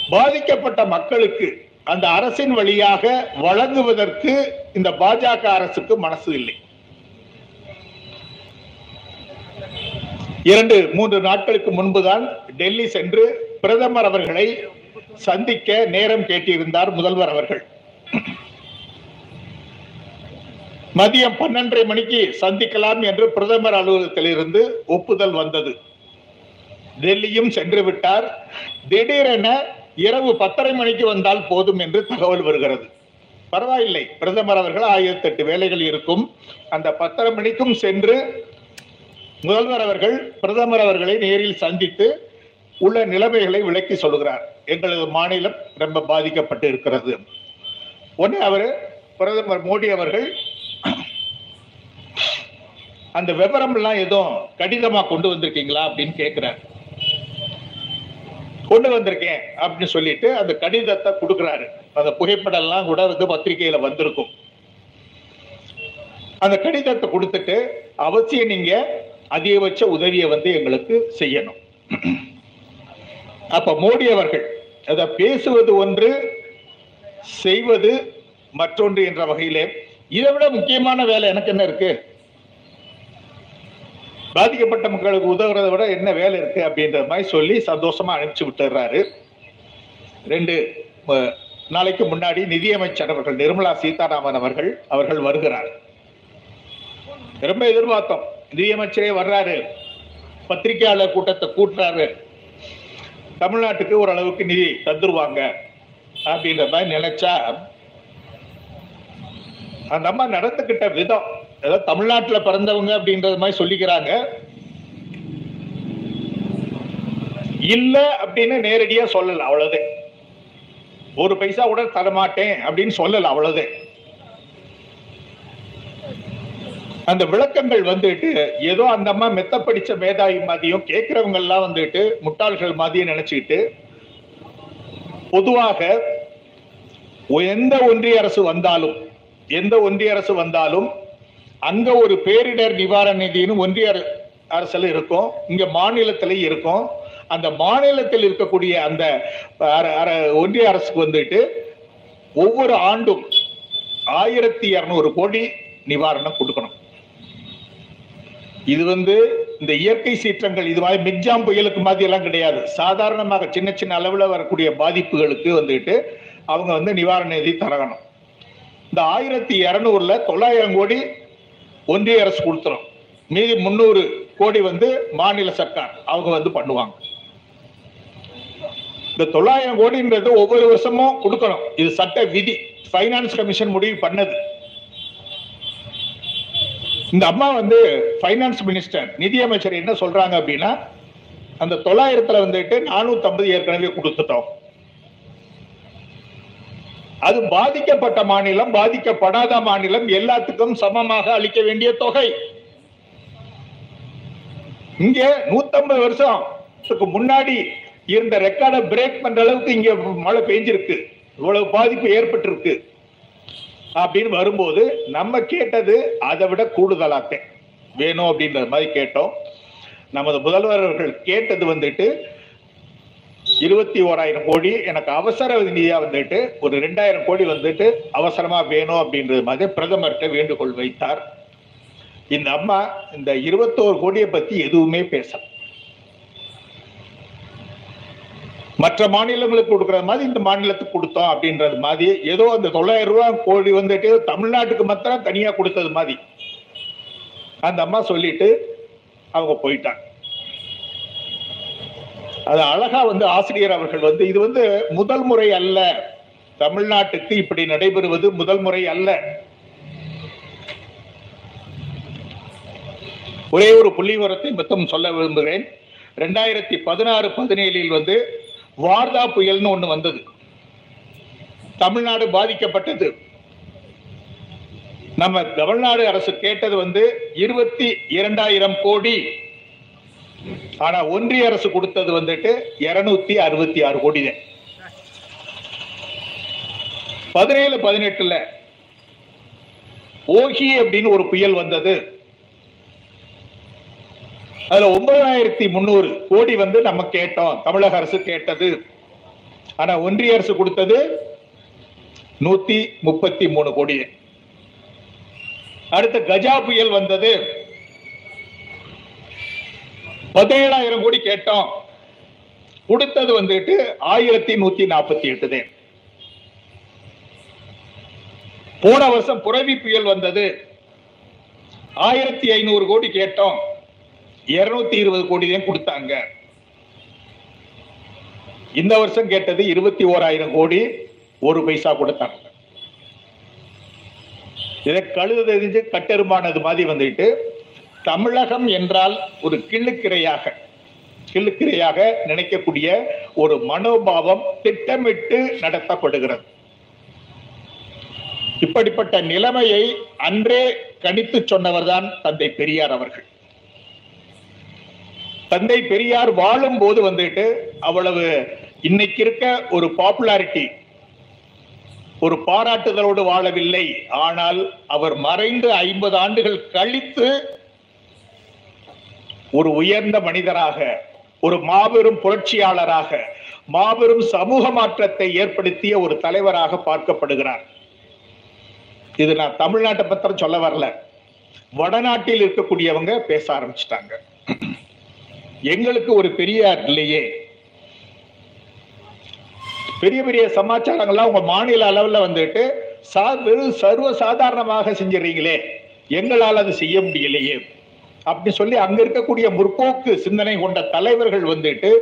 பாதிக்கப்பட்ட 0.09 0.85
மக்களுக்கு 0.85 1.67
அந்த 1.83 2.09
அரசின் 2.09 2.53
வழியாக 2.53 3.29
வழங்குவதற்கு 3.37 4.33
இந்த 4.73 4.89
பாஜக 4.91 5.43
அரசுக்கு 5.43 5.97
மனசு 5.97 6.33
இல்லை. 6.33 6.55
இரண்டு 10.43 10.89
மூன்று 10.93 11.19
நாட்களுக்கு 11.19 11.71
முன்புதான் 11.71 12.37
டெல்லி 12.57 12.87
சென்று 12.87 13.23
பிரதமர் 13.61 14.05
அவர்களை 14.05 14.47
சந்திக்க 15.15 15.85
நேரம் 15.85 16.21
கேட்டிருந்தார் 16.21 16.93
முதல்வர் 16.93 17.29
அவர்கள். 17.29 17.65
மதியம் 20.95 21.37
பன்னெண்டரை 21.39 21.85
மணிக்கு 21.85 22.37
சந்திக்கலாம் 22.41 23.03
என்று 23.03 23.31
பிரதமர் 23.31 23.73
அலுவலகத்தில் 23.73 24.25
இருந்து 24.25 24.83
ஒப்புதல் 24.87 25.31
வந்தது. 25.31 25.75
டெல்லியும் 27.01 27.49
சென்று 27.49 27.83
விட்டார். 27.83 28.47
திடீரென 28.89 29.61
இரவு 29.95 30.35
பத்தரை 30.35 30.73
மணிக்கு 30.73 31.05
வந்தால் 31.05 31.47
போதும் 31.47 31.79
என்று 31.79 32.05
தகவல் 32.05 32.41
வருகிறது. 32.41 32.85
பரவாயில்லை 33.49 34.05
பிரதமர் 34.05 34.57
அவர்கள் 34.57 34.83
ஆயிரத்தி 34.83 35.27
எட்டு 35.27 35.45
வேலைகள் 35.45 35.81
இருக்கும். 35.81 36.31
அந்த 36.69 36.93
பத்தரை 36.93 37.31
மணிக்கும் 37.31 37.73
சென்று 37.73 38.45
முதல்வர் 39.41 39.81
அவர்கள் 39.81 40.27
பிரதமர் 40.27 40.79
அவர்களை 40.79 41.17
நேரில் 41.17 41.55
சந்தித்து 41.55 42.31
உள்ள 42.79 43.05
நிலைமைகளை 43.05 43.61
விளக்கி 43.61 43.95
சொல்கிறார். 43.95 44.52
எங்களது 44.65 45.07
மாநிலம் 45.07 45.57
ரொம்ப 45.77 46.01
பாதிக்கப்பட்டு 46.01 46.67
இருக்கிறது 46.67 47.13
ஒன்று 48.15 48.39
அவர் 48.41 48.67
பிரதமர் 49.17 49.65
மோடி 49.69 49.87
அவர்கள் 49.95 50.27
அந்த 53.11 53.33
விவரம் 53.33 53.75
எல்லாம் 53.75 53.95
எதுவும் 53.95 54.37
கடிதமா 54.59 55.07
கொண்டு 55.07 55.27
வந்திருக்கீங்களா 55.33 55.81
அப்படின்னு 55.87 56.15
கேட்கிறார் 56.15 56.59
கொண்டு 58.67 58.89
வந்திருக்கேன் 58.93 59.41
அப்படின்னு 59.63 59.93
சொல்லிட்டு 59.95 60.37
அந்த 60.37 60.51
கடிதத்தை 60.53 61.11
கொடுக்கிறாரு. 61.21 61.65
அந்த 61.93 62.09
புகைப்படம் 62.11 62.61
எல்லாம் 62.61 62.85
கூட 62.85 63.01
வந்து 63.07 63.25
பத்திரிகையில 63.31 63.79
வந்திருக்கும். 63.79 64.29
அந்த 66.39 66.55
கடிதத்தை 66.57 67.09
கொடுத்துட்டு 67.09 67.57
அவசியம் 67.95 68.47
நீங்க 68.47 68.71
அதிகபட்ச 69.27 69.83
உதவியை 69.95 70.27
வந்து 70.29 70.49
எங்களுக்கு 70.53 70.95
செய்யணும். 71.19 71.59
அப்ப 73.49 73.73
மோடி 73.83 74.05
அவர்கள் 74.15 74.45
அதை 74.87 75.05
பேசுவது 75.05 75.75
ஒன்று 75.75 76.09
செய்வது 77.21 77.91
மற்றொன்று 78.51 79.05
என்ற 79.05 79.25
வகையிலே. 79.25 79.67
இதை 80.09 80.31
விட 80.31 80.49
முக்கியமான 80.49 81.05
வேலை 81.05 81.29
எனக்கு 81.29 81.49
என்ன 81.49 81.63
இருக்கு? 81.63 81.91
பாதிக்கப்பட்ட 84.33 84.89
மக்களுக்கு 84.89 85.33
உதவுறதை 85.33 85.69
விட 85.69 85.89
என்ன 85.89 86.11
வேலை 86.11 86.39
இருக்கு 86.39 86.61
அப்படின்ற 86.67 87.07
மாதிரி 87.07 87.27
சொல்லி 87.27 87.57
சந்தோஷமா 87.57 88.07
அனுப்பிச்சு 88.07 88.43
விட்டுறாரு 88.43 89.05
ரெண்டு 90.27 90.85
நாளைக்கு 91.69 92.03
முன்னாடி 92.05 92.45
நிதியமைச்சர் 92.45 93.09
அவர்கள் 93.09 93.35
நிர்மலா 93.35 93.73
சீதாராமன் 93.73 94.33
அவர்கள் 94.33 94.81
அவர்கள் 94.87 95.19
வருகிறார். 95.19 95.69
ரொம்ப 97.39 97.65
எதிர்பார்த்தோம். 97.65 98.23
நிதியமைச்சரே 98.55 99.09
வர்றாரு. 99.19 99.63
பத்திரிகையாளர் 100.47 101.11
கூட்டத்தை 101.11 101.49
கூட்டுறாரு. 101.49 102.07
தமிழ்நாட்டுக்கு 103.39 103.93
ஓரளவுக்கு 103.93 104.43
நிதி 104.45 104.67
தந்துருவாங்க 104.85 105.39
அப்படின்ற 106.25 106.69
மாதிரி 106.69 106.95
நினைச்சா 106.95 107.33
அந்த 109.89 110.05
அம்மா 110.09 110.25
நடந்துகிட்ட 110.27 110.85
விதம் 110.93 111.27
அதாவது 111.61 111.83
தமிழ்நாட்டில் 111.83 112.45
பிறந்தவங்க 112.45 112.91
அப்படின்றது 112.97 113.37
மாதிரி 113.37 113.57
சொல்லிக்கிறாங்க. 113.59 114.11
இல்லை 117.75 118.05
அப்படின்னு 118.23 118.55
நேரடியாக 118.59 119.13
சொல்லலை 119.13 119.43
அவ்வளவுதான் 119.47 119.89
ஒரு 121.15 121.37
பைசா 121.37 121.65
கூட 121.65 121.81
தரமாட்டேன் 121.97 122.55
அப்படின்னு 122.67 122.93
சொல்லலை 122.97 123.23
அவ்வளவுதான் 123.23 123.73
அந்த 127.05 127.25
விளக்கங்கள் 127.25 127.81
வந்துட்டு 127.81 128.49
ஏதோ 128.59 128.83
அந்த 128.83 129.09
அம்மா 129.09 129.27
மெத்த 129.27 129.57
படிச்ச 129.57 129.97
மேதாவி 129.97 130.39
மாதிரியும் 130.39 130.83
கேட்கிறவங்க 130.85 131.33
எல்லாம் 131.33 131.75
வந்துட்டு 131.75 132.11
முட்டாள்கள் 132.25 132.75
மாதிரியும் 132.75 133.17
நினைச்சுக்கிட்டு 133.17 133.69
பொதுவாக 135.31 136.01
எந்த 137.27 137.77
ஒன்றிய 137.81 138.17
அரசு 138.17 138.43
வந்தாலும் 138.43 138.95
எந்த 139.47 139.79
ஒன்றிய 139.79 140.11
அரசு 140.11 140.33
வந்தாலும் 140.33 140.89
அங்க 141.59 141.93
ஒரு 141.93 142.21
பேரிடர் 142.25 142.73
நிவாரண 142.73 143.25
நிதினு 143.25 143.55
ஒன்றிய 143.55 143.91
அர- 143.91 144.21
அரசுல 144.53 144.85
இருக்கும் 144.85 145.31
இங்க 145.47 145.65
மாநிலத்திலேயும் 145.65 146.47
இருக்கும். 146.49 146.89
அந்த 147.27 147.49
மாநிலத்தில் 147.49 148.33
இருக்கக்கூடிய 148.33 148.71
அந்த 148.71 149.31
அர- 149.59 149.95
அர- 149.95 150.33
ஒன்றிய 150.33 150.67
அரசுக்கு 150.67 151.03
வந்துட்டு 151.03 151.47
ஒவ்வொரு 152.35 152.73
ஆண்டும் 152.73 153.25
ஆயிரத்தி 154.05 154.67
இருநூறு 154.67 155.13
கோடி 155.13 155.49
நிவாரணம் 155.87 156.35
கொடுக்கணும். 156.39 156.72
இது 158.71 158.83
வந்து 158.91 159.15
இந்த 159.61 159.73
இயற்கை 159.83 160.13
சீற்றங்கள் 160.21 160.67
இது 160.71 160.81
மாதிரி 160.83 160.99
மிக்ஜாம் 161.07 161.43
புயலுக்கு 161.47 161.81
மாதிரி 161.87 162.05
எல்லாம் 162.07 162.25
கிடையாது. 162.27 162.59
சாதாரணமாக 162.79 163.47
சின்ன 163.55 163.69
சின்ன 163.79 163.97
அளவுல 163.99 164.27
வரக்கூடிய 164.33 164.67
பாதிப்புகளுக்கு 164.81 165.49
வந்துட்டு 165.59 165.95
அவங்க 166.53 166.71
வந்து 166.77 166.91
நிவாரண 166.99 167.29
நிதி 167.35 167.53
தரணும். 167.63 168.03
இந்த 168.89 169.01
ஆயிரத்தி 169.15 169.55
இரநூறுல 169.67 170.15
தொள்ளாயிரம் 170.29 170.75
கோடி 170.77 170.97
ஒன்றிய 171.93 172.23
அரசு 172.23 172.41
கொடுத்துரும். 172.47 172.85
மீதி 173.35 173.55
முந்நூறு 173.65 174.03
கோடி 174.39 174.59
வந்து 174.69 174.87
மாநில 175.21 175.51
சர்க்கார் 175.59 175.93
அவங்க 176.13 176.29
வந்து 176.37 176.51
பண்ணுவாங்க. 176.57 176.93
இந்த 179.13 179.25
தொள்ளாயிரம் 179.35 179.79
கோடின்றது 179.81 180.29
ஒவ்வொரு 180.41 180.65
வருஷமும் 180.71 181.17
கொடுக்கணும். 181.23 181.63
இது 181.81 181.89
சட்ட 181.99 182.23
விதி 182.35 182.55
ஃபைனான்ஸ் 182.91 183.37
கமிஷன் 183.39 183.75
முடிவு 183.75 183.97
பண்ணது. 184.05 184.35
இந்த 187.13 187.25
அம்மா 187.31 187.47
வந்து 187.59 187.79
ஃபைனான்ஸ் 188.19 188.61
மினிஸ்டர் 188.69 189.07
நிதியமைச்சர் 189.23 189.79
என்ன 189.79 189.91
சொல்றாங்க 190.01 190.35
அப்படின்னா 190.39 190.71
அந்த 191.63 191.75
தொள்ளாயிரத்துல 191.87 192.41
வந்துட்டு 192.45 192.75
நானூத்தி 192.91 193.27
ஐம்பது 193.29 193.49
ஏற்கனவே 193.55 193.89
கொடுத்துட்டோம். 193.97 194.45
அது 197.27 197.39
பாதிக்கப்பட்ட 197.57 198.19
மாநிலம் 198.31 198.71
பாதிக்கப்படாத 198.77 199.59
மாநிலம் 199.67 200.07
எல்லாத்துக்கும் 200.19 200.73
சமமாக 200.81 201.27
அளிக்க 201.37 201.59
வேண்டிய 201.67 201.89
தொகை. 202.01 202.27
இங்க 205.05 205.19
150 205.51 205.99
வருஷத்துக்கு 206.05 207.05
முன்னாடி 207.15 207.55
இருந்த 208.15 208.35
ரெக்கார்டை 208.47 208.81
பிரேக் 208.93 209.21
பண்ற 209.25 209.39
அளவுக்கு 209.45 209.71
இங்க 209.77 209.93
மழை 210.25 210.41
பெஞ்சிருக்கு. 210.49 210.97
இவ்வளவு 211.39 211.67
பாதிப்பு 211.77 212.07
ஏற்பட்டிருக்கு. 212.17 212.73
அப்படின்னு 213.95 214.29
வரும்போது 214.29 214.83
நம்ம 215.07 215.41
கேட்டது 215.41 216.19
அதை 216.19 216.47
விட 216.47 216.63
கூடுதலாக்க 216.77 217.37
வேணும் 217.95 218.25
அப்படின்ற 218.25 218.67
மாதிரி 218.67 218.91
கேட்டோம். 218.91 219.29
நமது 220.11 220.39
முதல்வர் 220.39 220.83
அவர்கள் 220.83 221.21
கேட்டது 221.21 221.65
வந்துட்டு 221.65 222.07
இருபத்தி 223.59 224.01
ஓராயிரம் 224.01 224.45
கோடி 224.45 224.83
எனக்கு 224.83 225.11
அவசர 225.11 225.61
நிதியா 225.61 225.97
வந்துட்டு 226.05 226.49
ஒரு 226.59 226.77
ரெண்டாயிரம் 226.77 227.25
கோடி 227.25 227.45
வந்துட்டு 227.45 227.91
அவசரமா 228.11 228.61
வேணும் 228.61 229.01
அப்படின்றது 229.03 229.43
மாதிரி 229.43 229.71
பிரதமர்கிட்ட 229.71 230.29
வேண்டுகோள் 230.29 230.73
வைத்தார். 230.73 231.21
இந்த 232.29 232.51
அம்மா 232.51 233.05
இந்த 233.15 233.35
இருபத்தோரு 233.35 233.99
கோடியை 233.99 234.29
பத்தி 234.29 234.59
எதுவுமே 234.59 235.01
பேசல. 235.01 235.41
மற்ற 238.81 239.07
மாநிலங்களுக்கு 239.13 239.71
கொடுக்கற 239.73 239.97
மாதிரி 240.07 240.27
இந்த 240.29 240.39
மாநிலத்துக்கு 240.47 240.93
கொடுத்தோம் 240.93 241.31
அப்படின்றது 241.31 241.77
மாதிரி 241.85 242.07
ஏதோ 242.33 242.45
அந்த 242.55 242.71
தொள்ளாயிரம் 242.77 243.11
ரூபாய் 243.13 243.43
கோடி 243.47 243.71
வந்துட்டு 243.79 244.09
தமிழ்நாட்டுக்கு 244.29 244.85
மாத்திரம் 244.91 245.25
தனியா 245.27 245.51
கொடுத்தது 245.57 245.89
மாதிரி. 245.97 246.15
அந்த 247.67 247.79
அம்மா 247.85 247.99
சொல்லிட்டு 248.09 248.47
அவங்க 249.35 249.53
போயிட்டாங்க. 249.63 250.01
அது 252.51 252.61
அழகா 252.71 253.01
வந்து 253.11 253.25
ஆசிரியர் 253.35 253.75
அவர்கள் 253.77 254.07
வந்து 254.09 254.23
இது 254.31 254.39
வந்து 254.45 254.63
முதல் 254.99 255.25
முறை 255.29 255.47
அல்ல. 255.59 255.79
தமிழ்நாட்டுக்கு 256.63 257.33
இப்படி 257.43 257.63
நடைபெறுவது 257.73 258.27
முதல் 258.41 258.61
முறை 258.65 258.81
அல்ல. 258.93 259.09
ஒரே 263.55 263.69
ஒரு 263.79 263.89
புள்ளிவரத்தை 263.97 264.51
மொத்தம் 264.59 264.91
சொல்ல 264.93 265.11
விரும்புகிறேன். 265.17 265.65
ரெண்டாயிரத்தி 266.23 266.75
பதினாறு 266.87 267.27
பதினேழில் 267.37 267.95
வந்து 267.97 268.15
வார்தா 268.77 269.23
புயல்னு 269.35 269.73
ஒண்ணு 269.75 269.87
வந்தது. 269.87 270.23
தமிழ்நாடு 271.77 272.27
பாதிக்கப்பட்டது. 272.27 273.17
நம்ம 275.15 275.43
தமிழ்நாடு 275.43 276.07
அரசு 276.07 276.39
கேட்டது 276.39 276.75
வந்து 276.75 277.31
இருபத்தி 277.33 277.95
இரண்டாயிரம் 278.09 278.75
கோடி. 278.83 279.25
ஆனா 280.77 281.05
ஒன்றிய 281.05 281.45
அரசு 281.45 281.71
கொடுத்தது 281.71 282.21
வந்துட்டு 282.21 282.59
இருநூத்தி 282.79 283.33
அறுபத்தி 283.33 283.83
ஆறு 283.83 283.99
கோடி 283.99 284.23
தான் 284.23 284.41
பதினேழு 287.31 287.77
பதினெட்டுல 287.77 288.45
ஓகி 290.27 290.67
அப்படின்னு 290.79 291.09
ஒரு 291.09 291.29
புயல் 291.29 291.53
வந்தது. 291.53 292.12
அதுல 294.69 294.97
ஒன்பதாயிரத்தி 294.97 295.69
முன்னூறு 295.69 296.25
கோடி 296.29 296.55
வந்து 296.55 296.81
நம்ம 296.81 297.09
கேட்டோம். 297.11 297.61
தமிழக 297.63 297.97
அரசு 297.97 298.21
கேட்டது. 298.21 298.81
ஆனா 299.75 299.99
ஒன்றிய 299.99 300.33
அரசு 300.33 300.55
கொடுத்தது 300.55 301.19
நூத்தி 302.41 302.89
முப்பத்தி 303.01 303.47
மூணு 303.47 303.73
கோடி. 303.73 304.05
அடுத்து 305.89 306.19
கஜா 306.19 306.65
புயல் 306.65 306.89
வந்தது. 306.89 307.31
பதினேழாயிரம் 310.33 311.01
கோடி 311.01 311.17
கேட்டோம். 311.17 311.67
கொடுத்தது 312.87 313.41
வந்துட்டு 313.41 313.95
ஆயிரத்தி 313.99 314.55
நூத்தி 314.55 314.85
நாற்பத்தி 314.93 315.23
எட்டு 315.23 315.65
போன 318.79 319.09
வருஷம் 319.09 319.41
புரவி 319.41 319.77
புயல் 319.77 320.03
வந்தது. 320.03 320.67
ஆயிரத்தி 321.93 322.51
ஐநூறு 322.51 322.85
கோடி 322.85 323.07
கேட்டோம். 323.07 323.57
இருநூத்தி 324.47 324.95
இருபது 325.03 325.27
கோடி 325.27 325.51
தான் 325.51 325.67
கொடுத்தாங்க. 325.67 326.13
இந்த 328.81 328.93
வருஷம் 328.99 329.31
கேட்டது 329.33 329.65
இருபத்தி 329.65 330.03
ஓராயிரம் 330.03 330.53
கோடி 330.53 330.79
ஒரு 331.39 331.59
பைசா 331.65 331.91
கொடுத்தாங்க 331.99 332.39
இதை 334.87 335.01
கழுது 335.11 335.43
தெரிஞ்சு 335.53 335.81
கட்டெருமானது 335.91 336.61
மாதிரி 336.61 336.89
வந்துட்டு 336.89 337.27
தமிழகம் 338.03 338.67
என்றால் 338.67 339.15
ஒரு 339.41 339.57
கிள்ளுக்கிரையாக 339.69 340.53
கிள்ளுக்கிரையாக 341.33 341.99
நினைக்கக்கூடிய 342.29 342.87
ஒரு 343.33 343.55
மனோபாவம் 343.57 344.43
திட்டமிட்டு 344.63 345.37
நடத்தப்படுகிறது. 345.61 346.43
இப்படிப்பட்ட 348.59 349.21
நிலைமையை 349.21 349.83
அன்றே 350.17 350.63
கணித்து 351.01 351.39
சொன்னவர்தான் 351.51 352.21
தந்தை 352.21 352.49
பெரியார் 352.49 352.91
அவர்கள். 352.91 353.25
தந்தை 355.53 355.79
பெரியார் 355.91 356.31
வாழும் 356.43 356.79
போது 356.83 356.99
வந்துட்டு 357.09 357.45
அவ்வளவு 357.87 358.23
இன்னைக்கு 358.89 359.19
இருக்க 359.25 359.45
ஒரு 359.77 359.87
பாப்புலாரிட்டி 359.99 360.65
ஒரு 362.25 362.35
பாராட்டுதலோடு 362.47 363.21
வாழவில்லை. 363.29 363.85
ஆனால் 364.25 364.59
அவர் 364.95 365.15
மறைந்து 365.25 365.67
ஐம்பது 365.85 366.15
ஆண்டுகள் 366.23 366.57
கழித்து 366.75 367.27
ஒரு 369.59 369.69
உயர்ந்த 369.81 370.17
மனிதராக 370.27 370.77
ஒரு 371.47 371.57
மாபெரும் 371.69 372.19
புரட்சியாளராக 372.23 373.19
மாபெரும் 373.75 374.23
சமூக 374.35 374.71
மாற்றத்தை 374.77 375.27
ஏற்படுத்திய 375.41 375.93
ஒரு 376.05 376.15
தலைவராக 376.25 376.79
பார்க்கப்படுகிறார். 376.89 377.63
இது 379.23 379.31
நான் 379.41 379.59
தமிழ்நாட்டை 379.63 380.05
பத்திரம் 380.11 380.41
சொல்ல 380.43 380.57
வரல. 380.65 380.87
வடநாட்டில் 381.81 382.43
இருக்கக்கூடியவங்க 382.45 383.13
பேச 383.31 383.45
ஆரம்பிச்சிட்டாங்க. 383.57 384.13
எங்களுக்கு 385.63 386.13
ஒரு 386.13 386.31
பெரியார் 386.31 386.85
இல்லையே. 386.85 387.47
பெரிய 389.99 390.23
பெரிய 390.23 390.43
சமாச்சாரங்கள்லாம் 390.47 391.25
உங்க 391.25 391.41
மாநில 391.41 391.91
அளவுல 391.91 392.29
வந்துட்டு 392.29 392.69
சா- 393.13 393.43
வெறும் 393.43 393.71
சர்வ 393.71 394.13
சாதாரணமாக 394.13 394.91
செஞ்சிடறீங்களே. 394.91 395.59
எங்களால் 396.07 396.55
அது 396.55 396.73
செய்ய 396.73 397.01
முடியலையே. 397.01 397.61
அப்படி 398.23 398.55
சொல்லி 398.55 398.75
அங்க 398.75 399.03
இருக்கக்கூடிய 399.03 399.49
முற்போக்கு 399.49 400.15
சிந்தனை 400.15 400.59
கொண்ட 400.59 400.81
தலைவர்கள் 400.81 401.41
வந்துட்டு 401.41 401.95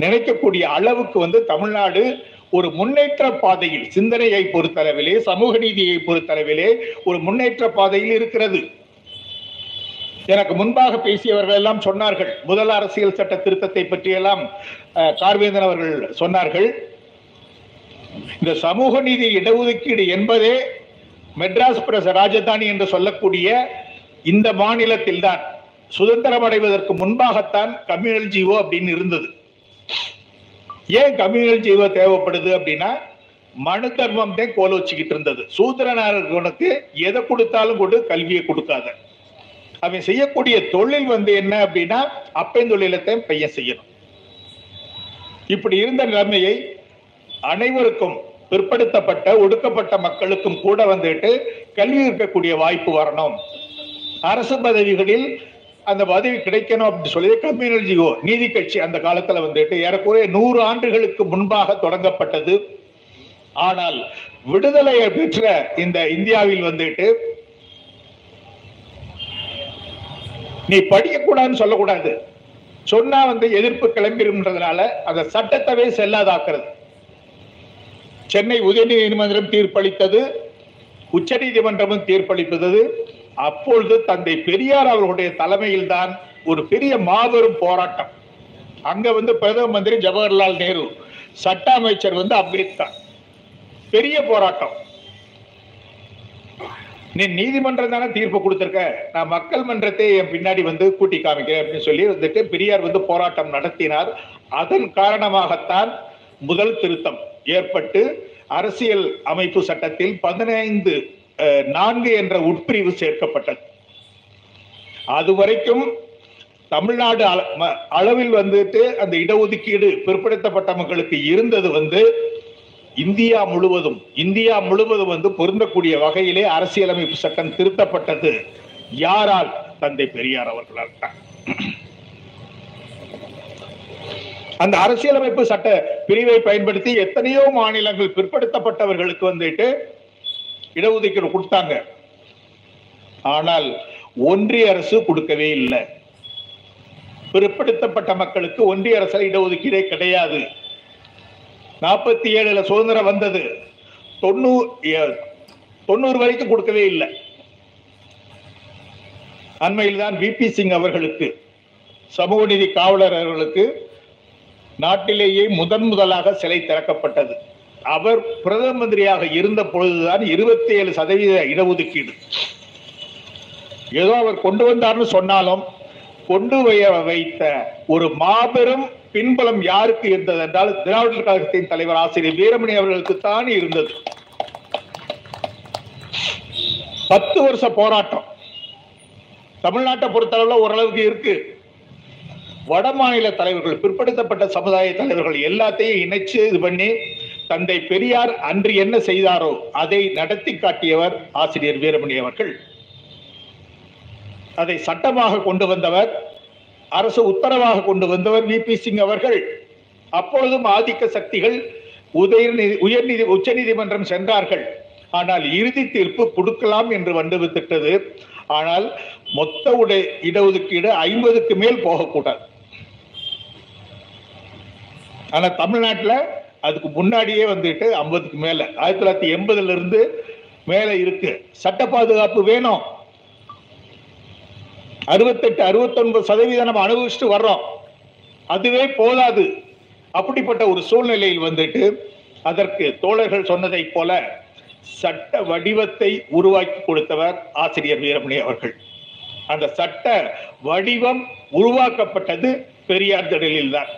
நினைக்கக்கூடிய 0.00 0.62
அளவுக்கு 0.62 1.18
வந்து 1.18 1.44
தமிழ்நாடு 1.44 2.18
ஒரு 2.50 2.70
முன்னேற்ற 2.70 3.30
பாதையில் 3.30 3.90
சிந்தனையை 3.90 4.44
பொறுத்தளவிலே 4.44 5.18
சமூக 5.18 5.58
நீதியை 5.58 5.96
பொறுத்தளவிலே 5.96 6.76
ஒரு 7.04 7.18
முன்னேற்ற 7.18 7.68
பாதையில் 7.68 8.10
இருக்கிறது. 8.10 8.70
எனக்கு 10.34 10.52
முன்பாக 10.60 10.94
பேசியவர்கள் 11.06 11.58
எல்லாம் 11.60 11.82
சொன்னார்கள். 11.86 12.30
முதல் 12.50 12.72
அரசியல் 12.76 13.16
சட்ட 13.18 13.34
திருத்தத்தை 13.44 13.84
பற்றியெல்லாம் 13.92 14.42
கார்வேந்தன் 15.22 15.66
அவர்கள் 15.68 16.14
சொன்னார்கள். 16.20 16.68
இந்த 18.40 18.52
சமூக 18.66 19.00
நீதி 19.08 19.26
இடஒதுக்கீடு 19.38 20.04
என்பதே 20.16 20.54
மெட்ராஸ் 21.40 21.84
பிரச 21.88 22.12
ராஜதானி 22.20 22.66
என்று 22.72 22.86
சொல்லக்கூடிய 22.94 23.48
இந்த 24.32 24.48
மாநிலத்தில் 24.62 25.22
தான் 25.26 25.42
சுதந்திரம் 25.98 26.46
அடைவதற்கு 26.46 26.92
முன்பாகத்தான் 27.02 27.70
கம்யூனல் 27.90 28.32
ஜீவோ 28.34 28.54
அப்படின்னு 28.62 28.90
இருந்தது. 28.96 29.28
ஏன் 31.00 31.14
கம்யூனல் 31.22 31.64
ஜீவோ 31.68 31.86
தேவைப்படுது 31.98 32.50
அப்படின்னா 32.58 32.90
மனு 33.54 33.88
தர்மம் 33.98 34.34
தான் 34.38 34.56
கோல 34.56 34.70
வச்சுக்கிட்டு 34.78 35.14
இருந்தது. 35.14 35.42
சூத்திரனாரர்களுக்கு 35.56 36.68
எதை 37.08 37.20
கொடுத்தாலும் 37.30 37.80
கொண்டு 37.80 37.96
கல்வியை 38.10 38.42
கொடுக்காத. 38.44 38.86
அவன் 39.86 40.06
செய்யக்கூடிய 40.08 40.56
தொழில் 40.74 41.08
வந்து 41.14 41.32
என்ன 41.42 41.54
அப்படின்னா 41.66 42.00
அப்பன் 42.42 42.72
தொழிலத்தை 42.72 43.14
பையன் 43.28 43.54
செய்யணும். 43.56 43.88
இப்படி 45.54 45.76
இருந்த 45.82 46.02
நிலைமையை 46.10 46.56
அனைவருக்கும் 47.52 48.16
பிற்படுத்தப்பட்ட 48.50 49.26
ஒடுக்கப்பட்ட 49.44 49.94
மக்களுக்கும் 50.06 50.60
கூட 50.64 50.84
வந்துட்டு 50.94 51.30
கல்வி 51.78 52.02
இருக்கக்கூடிய 52.08 52.52
வாய்ப்பு 52.62 52.92
வரணும். 52.98 53.36
அரசு 54.32 54.56
பதவிகளில் 54.66 55.26
அந்த 55.90 56.02
பதவி 56.04 56.38
கிடைக்கணும் 56.46 56.88
அப்படின்னு 56.88 57.14
சொல்லி 57.16 57.30
கம்யூனர்ஜிஓ 57.44 58.08
நீதி 58.28 58.48
கட்சி 58.50 58.78
அந்த 58.86 58.98
காலத்துல 59.06 59.42
வந்துட்டு 59.46 59.76
ஏறக்குறைய 59.86 60.26
நூறு 60.36 60.58
ஆண்டுகளுக்கு 60.62 61.24
முன்பாக 61.24 61.78
தொடங்கப்பட்டது. 61.84 62.54
ஆனால் 63.66 63.98
விடுதலை 64.52 64.96
பெற்ற 65.16 65.72
இந்த 65.84 65.98
இந்தியாவில் 66.16 66.66
வந்துட்டு 66.70 67.06
நீ 70.70 70.78
படிக்கக்கூடாதுன்னு 70.92 71.60
சொல்லக்கூடாது. 71.62 72.10
சொன்னா 72.92 73.18
வந்து 73.30 73.46
எதிர்ப்பு 73.58 73.86
கிளம்பிடும்ன்றதுனால 73.96 74.80
அந்த 75.08 75.22
சட்டத்தவே 75.34 75.86
செல்லாதாக்குறது. 75.98 76.68
சென்னை 78.32 78.58
உயர்நீதிமன்றம் 78.70 79.50
தீர்ப்பளித்தது 79.54 80.20
உச்சநீதிமன்றமும் 81.18 82.06
தீர்ப்பளித்தது. 82.10 82.80
அப்பொழுது 83.48 83.94
தந்தை 84.10 84.34
பெரியார் 84.48 84.90
அவர்களுடைய 84.92 85.28
தலைமையில் 85.40 85.90
தான் 85.94 86.10
ஒரு 86.50 86.60
பெரிய 86.72 86.92
மாபெரும் 87.08 87.58
போராட்டம். 87.64 88.10
அங்க 88.90 89.06
வந்து 89.18 89.32
பிரதம 89.40 89.72
மந்திரி 89.76 89.96
ஜவஹர்லால் 90.06 90.60
நேரு 90.62 90.84
சட்ட 91.44 91.66
அமைச்சர் 91.78 92.20
வந்து 92.20 92.34
அம்பேத்கர் 92.42 92.94
பெரிய 93.94 94.16
போராட்டம். 94.30 94.74
நீ 97.14 97.26
நீதிமன்றம் 97.26 97.90
தானே 97.90 98.12
தீர்ப்பு 98.12 98.38
கொடுத்துருக்க? 98.38 98.90
நான் 99.12 99.26
மக்கள் 99.26 99.62
மன்றத்தை 99.62 100.16
என் 100.16 100.26
பின்னாடி 100.26 100.62
வந்து 100.62 100.96
கூட்டி 100.96 101.18
காமிக்கிறேன் 101.18 101.62
அப்படின்னு 101.62 101.78
சொல்லி 101.78 102.06
வந்துட்டு 102.06 102.42
பெரியார் 102.42 102.80
வந்து 102.80 103.00
போராட்டம் 103.00 103.48
நடத்தினார். 103.48 104.20
அதன் 104.48 104.92
காரணமாகத்தான் 104.94 105.94
முதல் 106.40 106.78
திருத்தம் 106.80 107.18
ஏற்பட்டு 107.44 108.30
அரசியல் 108.46 109.20
அமைப்பு 109.24 109.62
சட்டத்தில் 109.62 110.20
பதினைந்து 110.20 111.10
நான்கு 111.66 112.12
என்ற 112.12 112.38
உட்பிரிவு 112.38 112.92
சேர்க்கப்பட்டது. 113.00 113.58
அது 115.06 115.34
வரைக்கும் 115.34 115.94
தமிழ்நாடு 116.68 117.24
அள- 117.24 117.46
ம- 117.58 117.76
அளவில் 117.88 118.34
வந்துட்டு 118.34 118.76
அந்த 118.76 119.16
இடஒதுக்கீடு 119.16 119.96
பிற்படுத்தப்பட்ட 120.04 120.76
மக்களுக்கு 120.76 121.24
இருந்தது 121.24 121.70
வந்து 121.70 122.14
இந்தியா 122.94 123.44
முழுவதும் 123.44 123.98
இந்தியா 124.14 124.58
முழுவதும் 124.58 125.12
வந்து 125.14 125.28
பொருந்தக்கூடிய 125.28 125.98
வகையிலே 125.98 126.42
அரசியலமைப்பு 126.42 127.16
சட்டம் 127.16 127.54
திருத்தப்பட்டது. 127.58 128.32
யாரால்? 128.90 129.50
தந்தை 129.80 130.06
பெரியார் 130.06 130.50
அவர்களால் 130.52 130.98
தான். 131.00 131.16
அந்த 134.58 134.78
அரசியலமைப்பு 134.78 135.46
சட்ட 135.46 135.68
பிரிவை 136.06 136.38
பயன்படுத்தி 136.38 136.94
எத்தனையோ 136.94 137.42
மாநிலங்கள் 137.52 138.14
பிற்படுத்தப்பட்டவர்களுக்கு 138.16 139.24
வந்துட்டு 139.30 139.68
இடஒதுக்கீடு 140.74 141.30
கொடுத்தாங்க. 141.36 141.82
ஆனால் 143.22 143.68
ஒன்றிய 144.16 144.70
அரசு 144.70 145.04
கொடுக்கவே 145.04 145.50
இல்லை. 145.50 145.80
பிற்படுத்தப்பட்ட 147.32 148.14
மக்களுக்கு 148.14 148.64
ஒன்றிய 148.64 148.98
அரசு 149.00 149.18
இடஒதுக்கீடே 149.30 149.82
கிடையாது. 149.88 150.40
நாற்பத்தி 151.84 152.28
ஏழுல 152.38 152.62
சுதந்திரம் 152.70 153.08
வந்தது. 153.10 153.42
தொண்ணூறு 154.22 154.66
தொண்ணூறு 155.88 156.18
வரைக்கும் 156.22 156.50
கொடுக்கவே 156.50 156.82
இல்லை. 156.92 157.08
அண்மையில் 159.66 160.02
தான் 160.02 160.18
விபி 160.24 160.48
சிங் 160.56 160.74
அவர்களுக்கு 160.78 161.28
சமூக 162.18 162.44
நீதி 162.50 162.66
காவலர் 162.76 163.16
அவர்களுக்கு 163.20 163.64
நாட்டிலேயே 164.84 165.44
முதன் 165.58 165.86
முதலாக 165.88 166.32
சிலை 166.42 166.58
திறக்கப்பட்டது. 166.68 167.34
அவர் 167.96 168.20
பிரதம 168.44 168.72
மந்திரியாக 168.80 169.24
இருந்த 169.38 169.60
பொழுதுதான் 169.74 170.22
இருபத்தி 170.34 170.72
ஏழு 170.80 170.90
சதவீத 170.98 171.34
இடஒதுக்கீடு. 171.52 172.12
ஏதோ 174.02 174.12
அவர் 174.22 174.44
கொண்டு 174.46 174.64
வந்தார்னு 174.68 175.06
சொன்னாலும் 175.16 175.62
கொண்டு 176.30 176.58
வைத்த 177.08 177.42
ஒரு 177.94 178.06
மாபெரும் 178.22 178.86
பின்பலம் 179.14 179.60
யாருக்கு 179.70 180.06
இருந்தது 180.10 180.42
என்றால் 180.46 180.72
திராவிடர் 180.84 181.26
கழகத்தின் 181.28 181.70
தலைவர் 181.70 182.00
ஆசிரியர் 182.02 182.38
வீரமணி 182.40 182.74
அவர்களுக்கு 182.80 183.14
தான் 183.28 183.48
இருந்தது. 183.56 183.92
பத்து 187.12 187.38
வருஷ 187.46 187.64
போராட்டம். 187.78 188.26
தமிழ்நாட்டை 189.64 190.08
பொறுத்தளவுல 190.14 190.58
ஓரளவுக்கு 190.64 191.02
இருக்கு. 191.08 191.34
வட 192.70 192.86
மாநில 192.98 193.30
தலைவர்கள் 193.40 193.80
பிற்படுத்தப்பட்ட 193.82 194.44
சமுதாய 194.56 194.92
தலைவர்கள் 195.00 195.38
எல்லாத்தையும் 195.48 196.02
இணைச்சு 196.04 196.38
இது 196.50 196.58
பண்ணி 196.66 196.88
தந்தை 197.52 197.76
பெரியார் 197.90 198.32
அன்று 198.50 198.72
என்ன 198.82 198.96
செய்தாரோ 199.10 199.52
அதை 199.82 200.00
நடத்தி 200.18 200.52
காட்டியவர் 200.56 201.16
ஆசிரியர் 201.42 201.80
வீரமணி 201.84 202.16
அவர்கள். 202.22 202.52
அதை 204.60 204.76
சட்டமாக 204.88 205.42
கொண்டு 205.48 205.66
வந்தவர் 205.72 206.10
அரசு 206.98 207.20
உத்தரவாக 207.32 207.82
கொண்டு 207.88 208.06
வந்தவர் 208.12 208.46
விபி 208.52 208.74
சிங் 208.84 209.02
அவர்கள். 209.06 209.38
அப்பொழுதும் 210.12 210.66
ஆதிக்க 210.76 211.06
சக்திகள் 211.16 211.56
உதயநிதி 212.22 212.76
உயர்நீதி 212.86 213.24
உச்சநீதிமன்றம் 213.34 214.10
சென்றார்கள். 214.12 214.64
ஆனால் 215.18 215.44
இறுதி 215.58 215.84
தீர்ப்பு 215.94 216.24
கொடுக்கலாம் 216.36 216.90
என்று 216.96 217.12
வந்துவிட்டது 217.20 217.92
ஆனால் 218.58 218.86
மொத்த 219.38 219.72
உடை 219.82 219.98
இடஒதுக்கீடு 220.28 220.88
ஐம்பதுக்கு 221.06 221.56
மேல் 221.62 221.84
போகக்கூடாது. 221.86 222.42
ஆனால் 225.36 225.58
தமிழ்நாட்டில் 225.62 226.16
அதுக்கு 226.68 226.88
முன்னாடியே 226.96 227.44
வந்துட்டு 227.44 227.86
ஐம்பதுக்கு 228.02 228.38
மேலே. 228.46 228.64
ஆயிரத்தி 228.82 229.02
தொள்ளாயிரத்தி 229.02 229.28
எண்பதுல 229.36 229.74
இருந்து 229.76 230.00
மேலே 230.70 230.94
இருக்கு. 231.04 231.30
சட்ட 231.50 231.86
பாதுகாப்பு 231.86 232.42
வேணும். 232.44 232.82
அறுபத்தெட்டு 235.12 235.62
அறுபத்தொன்பது 235.68 236.28
சதவீதம் 236.30 236.68
நம்ம 236.68 236.82
அனுபவிச்சுட்டு 236.86 237.28
வர்றோம். 237.36 237.62
அதுவே 238.54 238.84
போதாது. 239.00 239.44
அப்படிப்பட்ட 240.18 240.62
ஒரு 240.72 240.80
சூழ்நிலையில் 240.90 241.44
வந்துட்டு 241.48 241.82
அதற்கு 242.50 242.84
தோழர்கள் 243.00 243.48
சொன்னதைப் 243.50 243.92
போல 243.94 244.10
சட்ட 245.00 245.42
வடிவத்தை 245.50 246.10
உருவாக்கி 246.38 246.80
கொடுத்தவர் 246.86 247.36
ஆசிரியர் 247.62 248.02
வீரமணி 248.04 248.36
அவர்கள். 248.44 248.74
அந்த 249.52 249.66
சட்ட 249.78 250.06
வடிவம் 250.68 251.22
உருவாக்கப்பட்டது 251.60 252.48
பெரியார் 252.88 253.30
திடலில் 253.32 253.74
தான். 253.76 253.90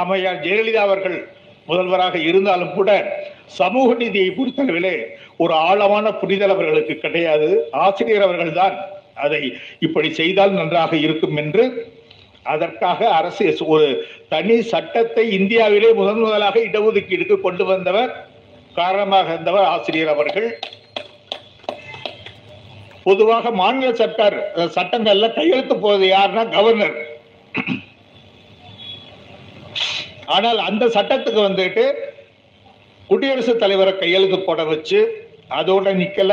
அம்மையார் 0.00 0.42
ஜெயலலிதா 0.44 0.82
அவர்கள் 0.88 1.18
முதல்வராக 1.68 2.16
இருந்தாலும் 2.30 2.74
கூட 2.74 2.90
சமூக 3.60 3.88
நீதியை 4.00 4.28
பொறுத்தளவிலே 4.36 4.96
ஒரு 5.42 5.54
ஆழமான 5.68 6.06
புரிதல் 6.20 6.54
அவர்களுக்கு 6.54 6.94
கிடையாது. 7.04 7.48
ஆசிரியர் 7.84 8.26
அவர்கள்தான் 8.26 8.76
அதை 9.24 9.40
இப்படி 9.86 10.08
செய்தால் 10.20 10.58
நன்றாக 10.60 10.92
இருக்கும் 11.06 11.36
என்று 11.42 11.64
அதற்காக 12.46 13.08
அரசு 13.18 13.44
ஒரு 13.74 13.86
தனி 14.28 14.56
சட்டத்தை 14.72 15.24
இந்தியாவிலே 15.38 15.90
முதன் 16.00 16.22
முதலாக 16.22 16.56
இடஒதுக்கீடுக்கு 16.68 17.36
கொண்டு 17.40 17.64
வந்தவர் 17.64 18.12
காரணமாக 18.74 19.32
இருந்தவர் 19.32 19.68
ஆசிரியர் 19.74 20.12
அவர்கள். 20.14 20.48
பொதுவாக 23.06 23.50
மாநில 23.60 23.90
சர்க்கார் 24.00 24.36
சட்டங்கள்ல 24.76 25.26
கையெழுத்து 25.34 25.74
போவது 25.76 26.06
யாருன்னா 26.14 26.44
கவர்னர் 26.56 26.96
ஆனால் 30.36 30.60
அந்த 30.68 30.84
சட்டத்துக்கு 30.96 31.40
வந்துட்டு 31.48 31.84
குடியரசுத் 33.10 33.60
தலைவரை 33.62 33.92
கையெழுத்து 33.98 34.38
போட 34.38 34.60
வச்சு 34.70 35.00
அதோட 35.58 35.88
நிக்கல. 36.02 36.32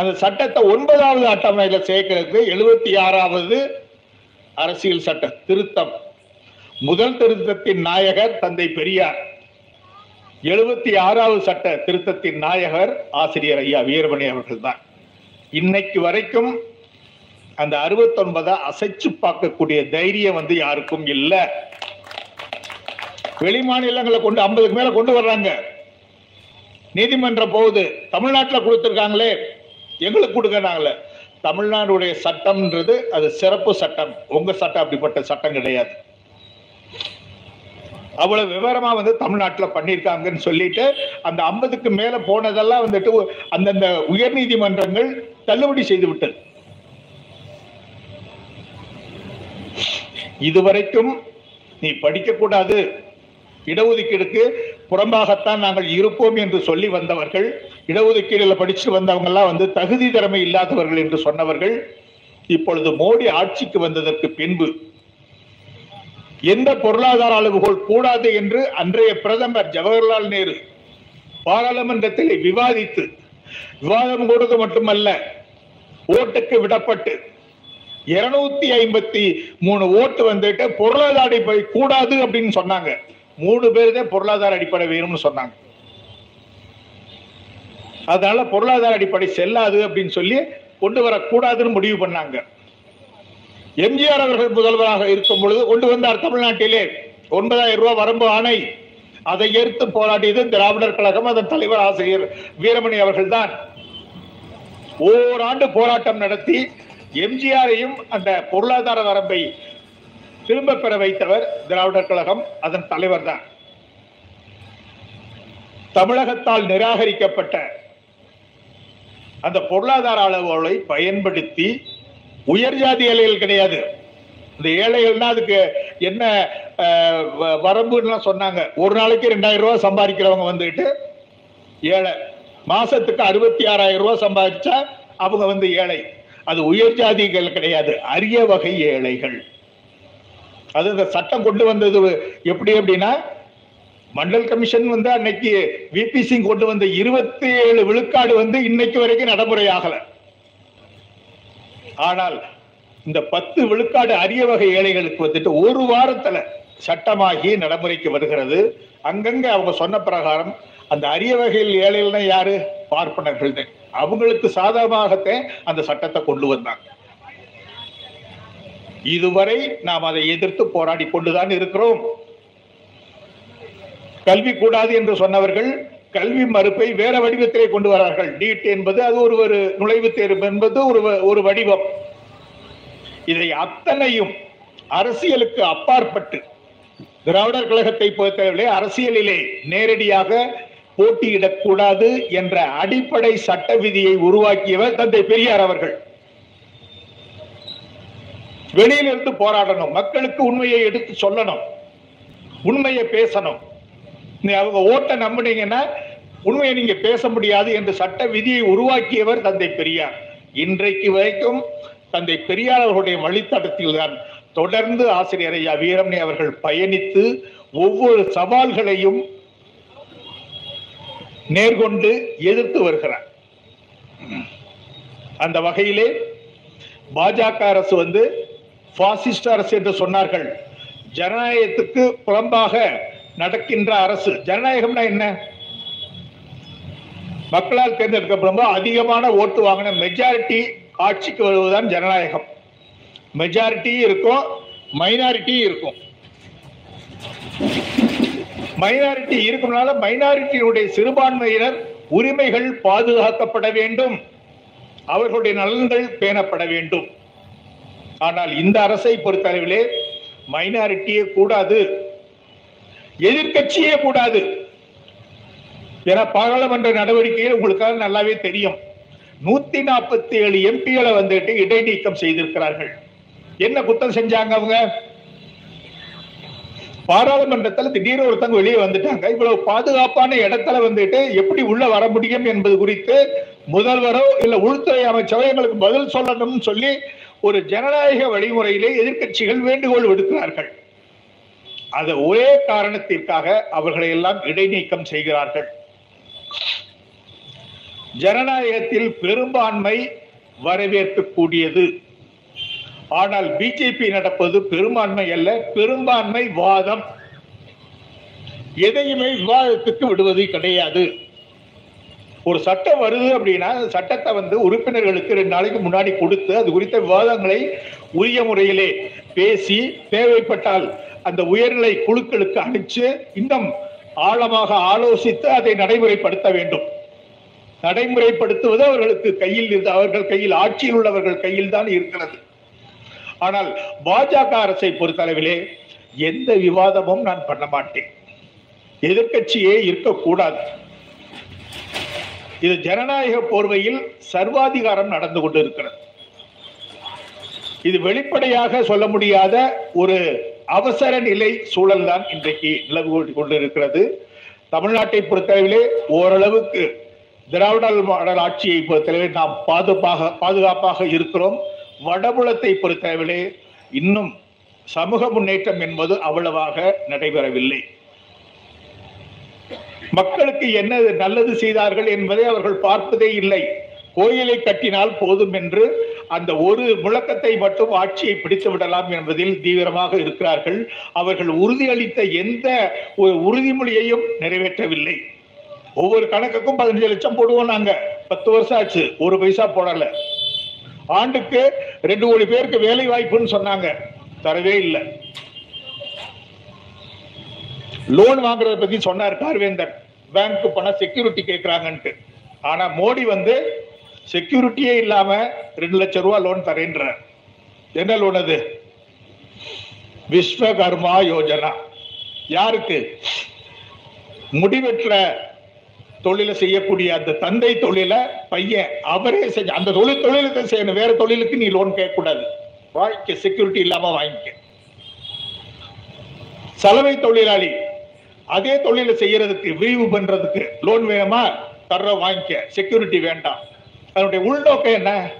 அந்த 0.00 0.12
சட்டத்தை 0.22 0.62
ஒன்பதாவது 0.72 1.26
அட்டவணையில 1.32 1.76
சேர்க்கிறது 1.88 2.38
எழுபத்தி 2.54 2.98
ஆறாவது 2.98 3.58
அரசியல் 4.54 5.06
சட்ட 5.06 5.28
திருத்தம். 5.48 5.92
முதல் 6.88 7.16
திருத்தத்தின் 7.20 7.80
நாயகர் 7.88 8.38
தந்தை 8.38 8.66
பெரியார். 8.68 9.18
எழுபத்தி 10.42 10.92
ஆறாவது 10.98 11.40
சட்ட 11.48 11.74
திருத்தத்தின் 11.86 12.38
நாயகர் 12.46 12.92
ஆசிரியர் 13.22 13.58
ஐயா 13.58 13.80
வீரமணி 13.80 14.26
அவர்கள் 14.32 14.64
தான் 14.68 14.80
இன்னைக்கு 15.50 15.98
வரைக்கும் 16.00 16.50
அந்த 17.62 17.74
அறுபத்தொன்பதை 17.86 18.54
அசைச்சு 18.70 19.10
பார்க்கக்கூடிய 19.24 19.80
தைரியம் 19.96 20.38
வந்து 20.40 20.54
யாருக்கும் 20.56 21.06
இல்லை. 21.06 21.42
வெளி 23.38 23.60
மாநிலங்களை 23.62 24.20
கொண்டு 24.20 24.40
ஐம்பதுக்கு 24.40 24.76
மேல 24.78 24.90
கொண்டு 24.90 25.12
வர்றாங்க. 25.20 25.50
நீதிமன்றம் 26.92 27.54
போகுது. 27.58 27.84
தமிழ்நாட்டில் 28.10 28.66
கொடுத்துருக்காங்களே. 28.66 29.30
எங்களுக்கு 30.06 30.36
கொடுக்கறாங்களே 30.36 30.92
தமிழ்நாடுடைய 31.46 32.12
சட்டம்ன்றது 32.24 32.94
அது 33.16 33.26
சிறப்பு 33.40 33.72
சட்டம். 33.80 34.12
உங்க 34.38 34.52
சட்டம் 34.52 34.82
அப்படிப்பட்ட 34.82 35.22
சட்டம் 35.30 35.56
கிடையாது. 35.58 35.92
அவ்வளவு 38.24 38.52
விவரமா 38.54 38.90
வந்து 38.98 39.12
தமிழ்நாட்டில் 39.22 39.74
பண்ணியிருக்காங்கன்னு 39.76 40.42
சொல்லிட்டு 40.46 40.84
அந்த 41.28 41.40
ஐம்பதுக்கு 41.50 41.90
மேல 41.90 42.18
போனதெல்லாம் 42.28 42.84
வந்துட்டு 42.86 43.12
அந்தந்த 43.56 43.88
உயர் 44.14 44.36
நீதிமன்றங்கள் 44.38 45.10
தள்ளுபடி 45.48 45.82
செய்து 45.90 46.06
விட்டது. 46.10 46.34
இதுவரைக்கும் 50.48 51.12
நீ 51.82 51.90
படிக்க 52.04 52.32
கூடாது 52.32 52.78
இடஒதுக்கீடுக்கு 53.72 54.42
புறம்பாகத்தான் 54.90 55.62
நாங்கள் 55.64 55.86
இருப்போம் 55.98 56.36
என்று 56.44 56.58
சொல்லி 56.68 56.88
வந்தவர்கள் 56.96 57.46
இடஒதுக்கீடுல 57.92 58.54
படிச்சு 58.62 58.88
வந்தவங்க 58.96 59.30
எல்லாம் 59.30 59.50
வந்து 59.50 59.66
தகுதி 59.78 60.08
திறமை 60.16 60.40
இல்லாதவர்கள் 60.46 61.02
என்று 61.04 61.18
சொன்னவர்கள் 61.26 61.74
இப்பொழுது 62.56 62.90
மோடி 63.02 63.26
ஆட்சிக்கு 63.40 63.78
வந்ததற்கு 63.86 64.28
பின்பு 64.40 64.68
எந்த 66.54 66.70
பொருளாதார 66.82 67.34
அளவுகோல் 67.40 67.78
கூடாது 67.90 68.28
என்று 68.40 68.60
அன்றைய 68.80 69.12
பிரதமர் 69.22 69.72
ஜவஹர்லால் 69.76 70.28
நேரு 70.34 70.54
பாராளுமன்றத்தில் 71.46 72.32
விவாதித்து 72.46 73.04
விவாதம் 73.80 74.26
கூடது 74.30 74.56
மட்டுமல்ல 74.62 75.08
ஓட்டுக்கு 76.16 76.56
விடப்பட்டு 76.64 77.14
இருநூத்தி 78.14 78.68
ஐம்பத்தி 78.80 79.22
மூணு 79.66 79.84
ஓட்டு 80.00 80.22
வந்துட்டு 80.32 80.64
பொருளாதார 80.80 81.38
கூடாது 81.74 82.14
அப்படின்னு 82.24 82.52
சொன்னாங்க. 82.58 82.90
மூணு 83.44 83.66
பேர் 83.74 83.96
தான் 83.96 84.12
பொருளாதார 84.12 84.56
அடிப்படை 84.58 84.86
வேணும்னு 84.92 85.24
சொன்னாங்க. 85.26 85.54
அதனால 88.12 88.38
பொருளாதார 88.52 88.92
அடிப்படை 88.98 89.28
செல்லாது 89.38 89.78
அப்படின்னு 89.86 90.12
சொல்லி 90.18 90.38
கொண்டு 90.82 91.00
வரக்கூடாதுன்னு 91.06 91.76
முடிவு 91.76 91.96
பண்ணாங்க. 92.04 92.36
எம்ஜிஆர் 93.86 94.24
அவர்கள் 94.24 94.56
முதல்வராக 94.58 95.04
இருக்கும் 95.14 95.42
பொழுது 95.42 95.62
கொண்டு 95.70 95.86
வந்தார் 95.92 96.24
தமிழ்நாட்டிலே. 96.24 96.82
ஒன்பதாயிரம் 97.38 97.80
ரூபாய் 97.82 98.00
வரம்பு 98.02 98.26
ஆணை. 98.36 98.56
அதை 99.32 99.46
எதிர்த்து 99.60 99.86
போராடியது 99.96 100.42
திராவிடர் 100.52 100.98
கழகம் 100.98 101.30
அதன் 101.30 101.52
தலைவர் 101.52 101.84
ஆசிரியர் 101.86 102.24
வீரமணி 102.62 102.98
அவர்கள் 103.04 103.32
தான் 103.36 103.52
ஓராண்டு 105.08 105.66
போராட்டம் 105.76 106.22
நடத்தி 106.24 106.58
எம்ஜிஆரையும் 107.24 107.96
அந்த 108.16 108.30
பொருளாதார 108.50 108.98
வரம்பை 109.08 109.40
திரும்ப 110.46 110.74
பெற 110.74 110.96
வைத்தவர் 110.96 111.44
திராவிடர் 111.68 112.06
கழகம் 112.06 112.44
அதன் 112.60 112.88
தலைவர் 112.88 113.22
தான். 113.22 113.40
தமிழகத்தால் 115.92 116.66
நிராகரிக்கப்பட்ட 116.66 117.80
அந்த 119.40 119.60
பொருளாதார 119.60 120.20
அளவுகளை 120.20 120.74
பயன்படுத்தி 120.74 121.82
உயர் 122.46 122.74
ஜாதி 122.74 123.04
ஏழைகள் 123.04 123.38
கிடையாது. 123.38 123.84
இந்த 124.56 124.88
ஏழைகள்னா 124.88 125.20
அதுக்கு 125.20 125.72
என்ன 125.98 126.48
வ- 126.76 127.60
வரம்புன்னு 127.62 128.18
சொன்னாங்க. 128.24 128.74
ஒரு 128.74 128.94
நாளைக்கு 128.94 129.28
ரெண்டாயிரம் 129.28 129.56
ரூபாய் 129.56 129.92
சம்பாதிக்கிறவங்க 129.92 130.54
வந்துட்டு 130.54 130.94
ஏழை. 131.80 132.10
மாசத்துக்கு 132.68 133.16
அறுபத்தி 133.16 133.66
ஆறாயிரம் 133.66 134.06
ரூபாய் 134.06 134.30
சம்பாதிச்சா 134.30 134.86
அவங்க 135.16 135.46
வந்து 135.46 135.76
ஏழை. 135.76 136.04
அது 136.44 136.64
உயர் 136.64 136.94
ஜாதிகள் 136.94 137.52
கிடையாது. 137.52 138.00
அரிய 138.00 138.44
வகை 138.44 138.80
ஏழைகள். 138.80 139.44
அது 140.76 140.88
இந்த 140.94 141.04
சட்டம் 141.14 141.46
கொண்டு 141.46 141.64
வந்தது 141.64 142.00
எப்படி 142.52 142.72
அப்படின்னா 142.72 143.10
மண்டல் 144.14 144.48
கமிஷன் 144.50 144.88
வந்து 144.88 145.08
அன்னைக்கு 145.10 145.52
விபி 145.92 146.20
சிங் 146.20 146.48
கொண்டு 146.48 146.66
வந்த 146.66 146.84
இருபத்தி 147.00 147.48
ஏழு 147.64 147.80
விழுக்காடு 147.84 148.34
வந்து 148.34 148.58
இன்னைக்கு 148.64 148.98
வரைக்கும் 149.00 149.32
நடைமுறை 149.32 149.66
ஆகல 149.76 149.94
ஆனால் 152.08 152.36
இந்த 153.06 153.20
பத்து 153.34 153.60
விழுக்காடு 153.66 154.14
அரிய 154.14 154.44
வகை 154.46 154.68
ஏழைகளுக்கு 154.78 155.20
வந்துட்டு 155.26 155.50
ஒரு 155.64 155.82
வாரத்துல 155.92 156.38
சட்டமாகி 156.86 157.50
நடைமுறைக்கு 157.62 158.08
வருகிறது. 158.10 158.58
அங்கங்க 159.04 159.46
அவங்க 159.52 159.72
சொன்ன 159.72 159.96
பிரகாரம் 159.98 160.52
அந்த 160.88 161.04
அரிய 161.08 161.32
வகையில் 161.36 161.72
ஏழைகள்னா 161.86 162.22
யாரு? 162.26 162.54
பார்ப்பனர்கள் 162.90 163.54
அவங்களுக்கு 163.92 164.48
சாதகமாகத்தான் 164.58 165.44
அந்த 165.64 165.80
சட்டத்தை 165.82 166.20
கொண்டு 166.24 166.46
வந்தாங்க. 166.46 166.86
இதுவரை 169.06 169.78
நாம் 169.82 170.02
அதை 170.02 170.28
எதிர்த்து 170.28 170.66
போராடி 170.66 171.06
கொண்டுதான் 171.06 171.50
இருக்கிறோம். 171.50 172.06
கல்வி 174.24 174.54
கூடாது 174.54 174.94
என்று 174.94 175.16
சொன்னவர்கள் 175.16 175.88
கல்வி 176.10 176.46
மறுப்பை 176.46 176.94
வேற 176.94 177.18
வடிவத்திலே 177.18 177.70
கொண்டு 177.70 177.88
வரார்கள். 177.88 178.36
நீட் 178.36 178.64
என்பது 178.64 179.02
அது 179.02 179.20
ஒரு 179.20 179.36
ஒரு 179.36 179.74
நுழைவுத் 179.78 180.12
தேர்வு 180.12 180.46
என்பது 180.46 180.86
ஒரு 180.86 181.00
வ- 181.02 181.22
ஒரு 181.22 181.42
வடிவம். 181.42 181.82
இதை 183.26 183.52
அத்தனையும் 183.52 184.32
அரசியலுக்கு 184.88 185.64
அப்பாற்பட்டு 185.64 186.42
திராவிடர் 187.24 187.68
கழகத்தை 187.68 188.10
பொறுத்தவரை 188.10 188.66
அரசியலிலே 188.66 189.46
நேரடியாக 189.64 190.60
போட்டியிடக்கூடாது 190.98 192.30
என்ற 192.30 192.60
அடிப்படை 192.60 193.36
சட்ட 193.36 193.76
விதியை 193.76 194.16
உருவாக்கியவர் 194.16 194.94
தந்தை 194.94 195.22
பெரியார் 195.22 195.60
அவர்கள். 195.60 196.05
வெளியிலிருந்து 198.78 199.32
போராடணும். 199.32 199.92
மக்களுக்கு 199.98 200.44
உண்மையை 200.44 200.80
எடுத்து 200.80 201.12
சொல்லணும். 201.22 201.62
உண்மையை 202.62 203.04
பேசணும். 203.16 203.58
நீ 204.42 204.52
அவங்க 204.52 204.80
ஓட்ட 204.92 205.16
நம்பினீங்கன்னா 205.16 205.80
உண்மையை 206.42 206.74
நீங்க 206.78 206.94
பேச 206.94 207.28
முடியாது 207.28 207.72
என்று 207.72 207.92
சட்ட 208.00 208.26
விதியை 208.26 208.60
உருவாக்கியவர் 208.72 209.44
தந்தை 209.46 209.68
பெரியார். 209.68 210.16
இன்றைக்கு 210.52 211.12
வரைக்கும் 211.12 211.60
தந்தை 212.10 212.36
பெரியார் 212.38 212.84
அவர்களுடைய 212.84 213.16
வழித்தடத்தில் 213.26 213.96
தான் 213.96 214.14
தொடர்ந்து 214.52 215.04
ஆசிரியர் 215.10 215.56
ஐயா 215.58 215.72
வீரமணி 215.82 216.18
அவர்கள் 216.18 216.52
பயணித்து 216.62 217.24
ஒவ்வொரு 217.72 218.22
சவால்களையும் 218.34 219.18
நேர்கொண்டு 221.56 222.10
எதிர்த்து 222.50 222.78
வருகிறார். 222.82 223.26
அந்த 225.44 225.60
வகையிலே 225.60 226.08
பாஜக 227.16 227.60
அரசு 227.72 227.96
வந்து 227.96 228.22
பாசிஸ்ட் 228.96 229.48
அரசு 229.48 229.76
என்று 229.76 229.90
சொன்னார்கள். 229.90 230.52
ஜனநாயகத்துக்கு 231.14 232.14
புறம்பாக 232.26 232.98
நடக்கின்ற 233.36 233.94
அரசு. 233.94 234.30
ஜனநாயகம்னா 234.30 235.04
என்ன? 235.04 235.38
மக்களால் 237.50 237.96
தேர்ந்தெடுக்கப்படும் 237.96 238.56
அதிகமான 238.56 239.30
ஓட்டு 239.30 239.64
வாங்கின 239.64 239.94
மெஜாரிட்டி 239.94 240.70
ஆட்சிக்கு 240.92 241.44
வருவதுதான் 241.44 241.88
ஜனநாயகம். 241.88 242.44
மெஜாரிட்டி 243.38 243.98
இருக்கும் 243.98 244.44
மைனாரிட்டி 244.98 245.58
இருக்கும். 245.58 245.94
மைனாரிட்டி 248.80 249.38
இருக்கும்னால 249.48 249.94
மைனாரிட்டியுடைய 250.00 250.86
சிறுபான்மையினர் 250.86 251.86
உரிமைகள் 252.08 252.80
பாதுகாக்கப்பட 252.80 253.72
வேண்டும். 253.72 254.20
அவர்களுடைய 255.06 255.60
நலன்கள் 255.60 256.18
பேணப்பட 256.18 256.68
வேண்டும். 256.68 257.15
ஆனால் 258.20 258.52
இந்த 258.62 258.76
அரசை 258.80 259.14
பொறுத்தளவிலே 259.24 259.80
மைனாரிட்டியே 260.54 261.22
கூடாது 261.32 261.78
எதிர்கட்சியே 263.28 263.94
கூடாது 264.02 264.40
ஏன்னா 266.10 266.24
பாராளுமன்ற 266.36 266.88
நடவடிக்கைகள் 266.92 267.56
உங்களுக்காக 267.56 267.96
நல்லாவே 268.04 268.40
தெரியும். 268.40 268.76
நூத்தி 269.46 269.80
நாற்பத்தி 269.88 270.36
ஏழு 270.44 270.58
எம்பிகளை 270.70 271.10
வந்துட்டு 271.18 271.52
இடைநீக்கம் 271.62 272.20
செய்திருக்கிறார்கள். 272.22 272.90
என்ன 273.66 273.82
குத்தம் 273.82 274.16
செஞ்சாங்க 274.18 274.54
அவங்க? 274.58 274.76
பாராளுமன்றத்தில் 277.10 277.92
திடீர்னு 277.96 278.26
ஒருத்தவங்க 278.28 278.60
வெளியே 278.60 278.76
வந்துட்டாங்க. 278.84 279.26
இவ்வளவு 279.34 279.58
பாதுகாப்பான 279.70 280.36
இடத்துல 280.46 280.78
வந்துட்டு 280.86 281.34
எப்படி 281.42 281.62
உள்ள 281.62 281.88
வர 281.88 282.08
முடியும் 282.08 282.46
என்பது 282.52 282.76
குறித்து 282.78 283.16
முதல்வரோ 283.74 284.24
இல்ல 284.44 284.56
உள்துறை 284.58 285.04
அமைச்சரோ 285.04 285.44
எங்களுக்கு 285.52 285.78
பதில் 285.86 286.12
சொல்லணும்னு 286.16 286.60
சொல்லி 286.60 286.90
ஒரு 287.46 287.58
ஜனநாயக 287.72 288.28
வழிமுறையிலே 288.34 288.90
எதிர்க்கட்சிகள் 289.00 289.60
வேண்டுகோள் 289.68 290.08
விடுக்கிறார்கள். 290.10 290.70
அது 291.98 292.12
ஒரே 292.28 292.48
காரணத்திற்காக 292.70 293.56
அவர்களை 293.78 294.08
எல்லாம் 294.16 294.40
இடைநீக்கம் 294.50 295.08
செய்கிறார்கள். 295.12 295.68
ஜனநாயகத்தில் 298.24 299.10
பெரும்பான்மை 299.24 299.96
வரவேற்கக்கூடியது. 300.66 301.84
ஆனால் 303.20 303.48
பிஜேபி 303.58 304.06
நடப்பது 304.16 304.58
பெரும்பான்மை 304.72 305.26
அல்ல 305.36 305.50
பெரும்பான்மை 305.76 306.44
வாதம். 306.60 307.04
எதையுமே 308.88 309.28
விவாதத்துக்கு 309.42 310.04
விடுவது 310.10 310.44
கிடையாது. 310.54 311.04
ஒரு 312.48 312.58
சட்டம் 312.66 313.02
வருது 313.04 313.28
அப்படின்னா 313.36 313.68
அந்த 313.76 313.88
சட்டத்தை 313.96 314.32
வந்து 314.38 314.56
உறுப்பினர்களுக்கு 314.66 315.38
ரெண்டு 315.38 315.54
நாளைக்கு 315.54 315.78
முன்னாடி 315.86 316.10
கொடுத்து 316.18 316.52
அது 316.60 316.68
குறித்த 316.76 316.96
விவாதங்களை 317.06 317.60
உரிய 318.20 318.40
முறையிலே 318.48 318.88
பேசி 319.38 319.78
தேவைப்பட்டால் 320.12 320.86
அந்த 321.28 321.42
உயர்நிலை 321.52 321.92
குழுக்களுக்கு 322.06 322.58
அனுப்பிச்சு 322.66 323.06
இன்னும் 323.40 323.66
ஆழமாக 324.28 324.70
ஆலோசித்து 324.92 325.48
அதை 325.56 325.72
நடைமுறைப்படுத்த 325.82 326.50
வேண்டும். 326.58 326.86
நடைமுறைப்படுத்துவது 327.86 328.82
அவர்களுக்கு 328.88 329.30
கையில் 329.42 329.68
இருந்து 329.72 329.90
அவர்கள் 329.96 330.30
கையில் 330.30 330.54
ஆட்சியில் 330.62 330.96
உள்ளவர்கள் 330.98 331.42
கையில் 331.44 331.74
தான் 331.74 331.88
இருக்கிறது. 331.96 332.36
ஆனால் 333.46 333.68
பாஜக 334.06 334.52
அரசை 334.64 334.90
பொறுத்தளவிலே 335.00 335.56
எந்த 336.30 336.50
விவாதமும் 336.64 337.22
நான் 337.28 337.46
பண்ண 337.50 337.64
மாட்டேன். 337.74 338.10
எதிர்க்கட்சியே 339.02 339.76
இருக்கக்கூடாது. 339.90 340.60
இது 342.64 342.74
ஜனநாயக 342.86 343.38
போர்வையில் 343.50 344.00
சர்வாதிகாரம் 344.32 345.14
நடந்து 345.14 345.40
கொண்டிருக்கிறது. 345.44 345.96
இது 347.88 347.98
வெளிப்படையாக 348.06 348.82
சொல்ல 348.90 349.04
முடியாத 349.14 349.56
ஒரு 350.02 350.16
அவசர 350.76 351.12
நிலை 351.26 351.50
சூழல் 351.72 352.06
தான் 352.10 352.24
இன்றைக்கு 352.34 352.70
நிலவு 352.88 353.18
கொண்டிருக்கிறது. 353.38 354.02
தமிழ்நாட்டை 354.74 355.20
பொறுத்தளவிலே 355.28 355.82
ஓரளவுக்கு 356.18 356.84
திராவிட 357.52 357.90
மாடல் 358.08 358.40
ஆட்சியை 358.44 358.80
பொறுத்தளவில் 358.88 359.36
நாம் 359.40 359.54
பாதுகாப்பாக 359.68 360.30
பாதுகாப்பாக 360.42 361.06
இருக்கிறோம். 361.16 361.58
வடபுலத்தை 362.08 362.72
பொறுத்தளவிலே 362.82 363.40
இன்னும் 364.00 364.32
சமூக 364.88 365.28
முன்னேற்றம் 365.36 365.80
என்பது 365.86 366.14
அவ்வளவாக 366.28 366.76
நடைபெறவில்லை. 367.12 367.80
மக்களுக்கு 370.18 370.66
என்ன 370.80 371.00
நல்லது 371.22 371.52
செய்தார்கள் 371.62 372.08
என்பதை 372.16 372.44
அவர்கள் 372.44 372.82
பார்ப்பதே 372.86 373.28
இல்லை. 373.34 373.62
கோயிலை 374.14 374.56
கட்டினால் 374.62 375.18
போதும் 375.20 375.52
என்று 375.52 375.84
அந்த 376.36 376.50
ஒரு 376.56 376.84
முழக்கத்தை 377.04 377.50
மட்டும் 377.58 377.90
ஆட்சியை 378.00 378.34
பிடித்து 378.34 378.70
விடலாம் 378.70 379.10
என்பதில் 379.10 379.60
தீவிரமாக 379.64 380.12
இருக்கிறார்கள். 380.16 380.78
அவர்கள் 381.12 381.50
உறுதியளித்த 381.64 382.20
எந்த 382.42 382.68
ஒரு 383.16 383.34
உறுதிமொழியையும் 383.48 384.24
நிறைவேற்றவில்லை. 384.40 385.16
ஒவ்வொரு 386.02 386.26
கணக்குக்கும் 386.32 386.80
பதினஞ்சு 386.80 387.10
லட்சம் 387.12 387.36
போடுவோம் 387.38 387.72
நாங்க. 387.72 387.92
பத்து 388.28 388.50
வருஷம் 388.50 388.78
ஆச்சு. 388.78 389.04
ஒரு 389.18 389.38
பைசா 389.38 389.66
போடல. 389.76 390.06
ஆண்டுக்கு 391.20 391.62
ரெண்டு 392.02 392.26
கோடி 392.26 392.46
பேருக்கு 392.46 392.78
வேலை 392.78 393.04
வாய்ப்புன்னு 393.08 393.54
சொன்னாங்க. 393.56 393.88
தரவே 394.42 394.74
இல்லை. 394.86 395.02
லோன் 398.18 398.40
வாங்குறத 398.44 398.80
பத்தி 398.80 398.98
சொன்னார் 399.00 399.40
கார்வேந்தர் 399.44 399.94
பேங்க் 400.36 400.74
பணம் 400.74 400.96
செக்யூரிட்டி 400.98 401.42
கேட்கறாங்கன்ட்டு 401.42 402.12
ஆனா 402.60 402.84
மோடி 402.88 403.22
வந்து 403.22 403.54
செக்யூரிட்டியே 404.32 404.96
இல்லாம 404.96 405.50
ரெண்டு 405.76 405.96
லட்சம் 405.96 406.22
ரூபாய் 406.22 406.40
லோன் 406.40 406.64
தரேன்ற 406.64 407.12
என்ன 407.92 408.16
லோன் 408.16 408.34
அது? 408.34 408.56
விஸ்வகர்மா 410.30 411.12
யோஜனா. 411.32 411.72
யாருக்கு? 412.48 413.20
முடிவெற்ற 414.50 415.14
தொழிலை 416.22 416.54
செய்யக்கூடிய 416.54 417.14
அந்த 417.14 417.32
தந்தை 417.32 417.78
தொழிலை 417.78 418.18
பையன் 418.48 418.88
அவரே 419.02 419.48
செஞ்ச 419.48 419.72
அந்த 419.72 419.92
தொழில் 419.92 420.22
தொழிலுக்கு 420.22 420.62
செய்யணும். 420.62 420.92
வேற 420.92 421.12
தொழிலுக்கு 421.12 421.56
நீ 421.56 421.66
லோன் 421.66 421.94
கேட்கக்கூடாது. 421.94 422.42
வாங்கிக்க 422.94 423.34
செக்யூரிட்டி 423.34 423.80
இல்லாம 423.80 424.22
வாங்கிக்க. 424.22 424.48
சலவை 426.74 427.20
தொழிலாளி 427.20 427.70
அதே 428.46 428.80
தொழிலை 428.80 429.14
செய்யறதுக்கு 429.14 429.76
விரிவு 429.76 430.18
பண்றதுக்கு 430.18 430.62
லோன் 430.80 431.04
வேணுமா? 431.08 431.42
தர்ற 431.90 432.10
வாங்கிக்க. 432.22 432.60
செக்யூரிட்டி 432.68 433.20
வேண்டாம். 433.20 433.60
அதனுடைய 434.12 434.44
உள்நோக்கம் 434.50 434.92
என்ன? 434.92 435.30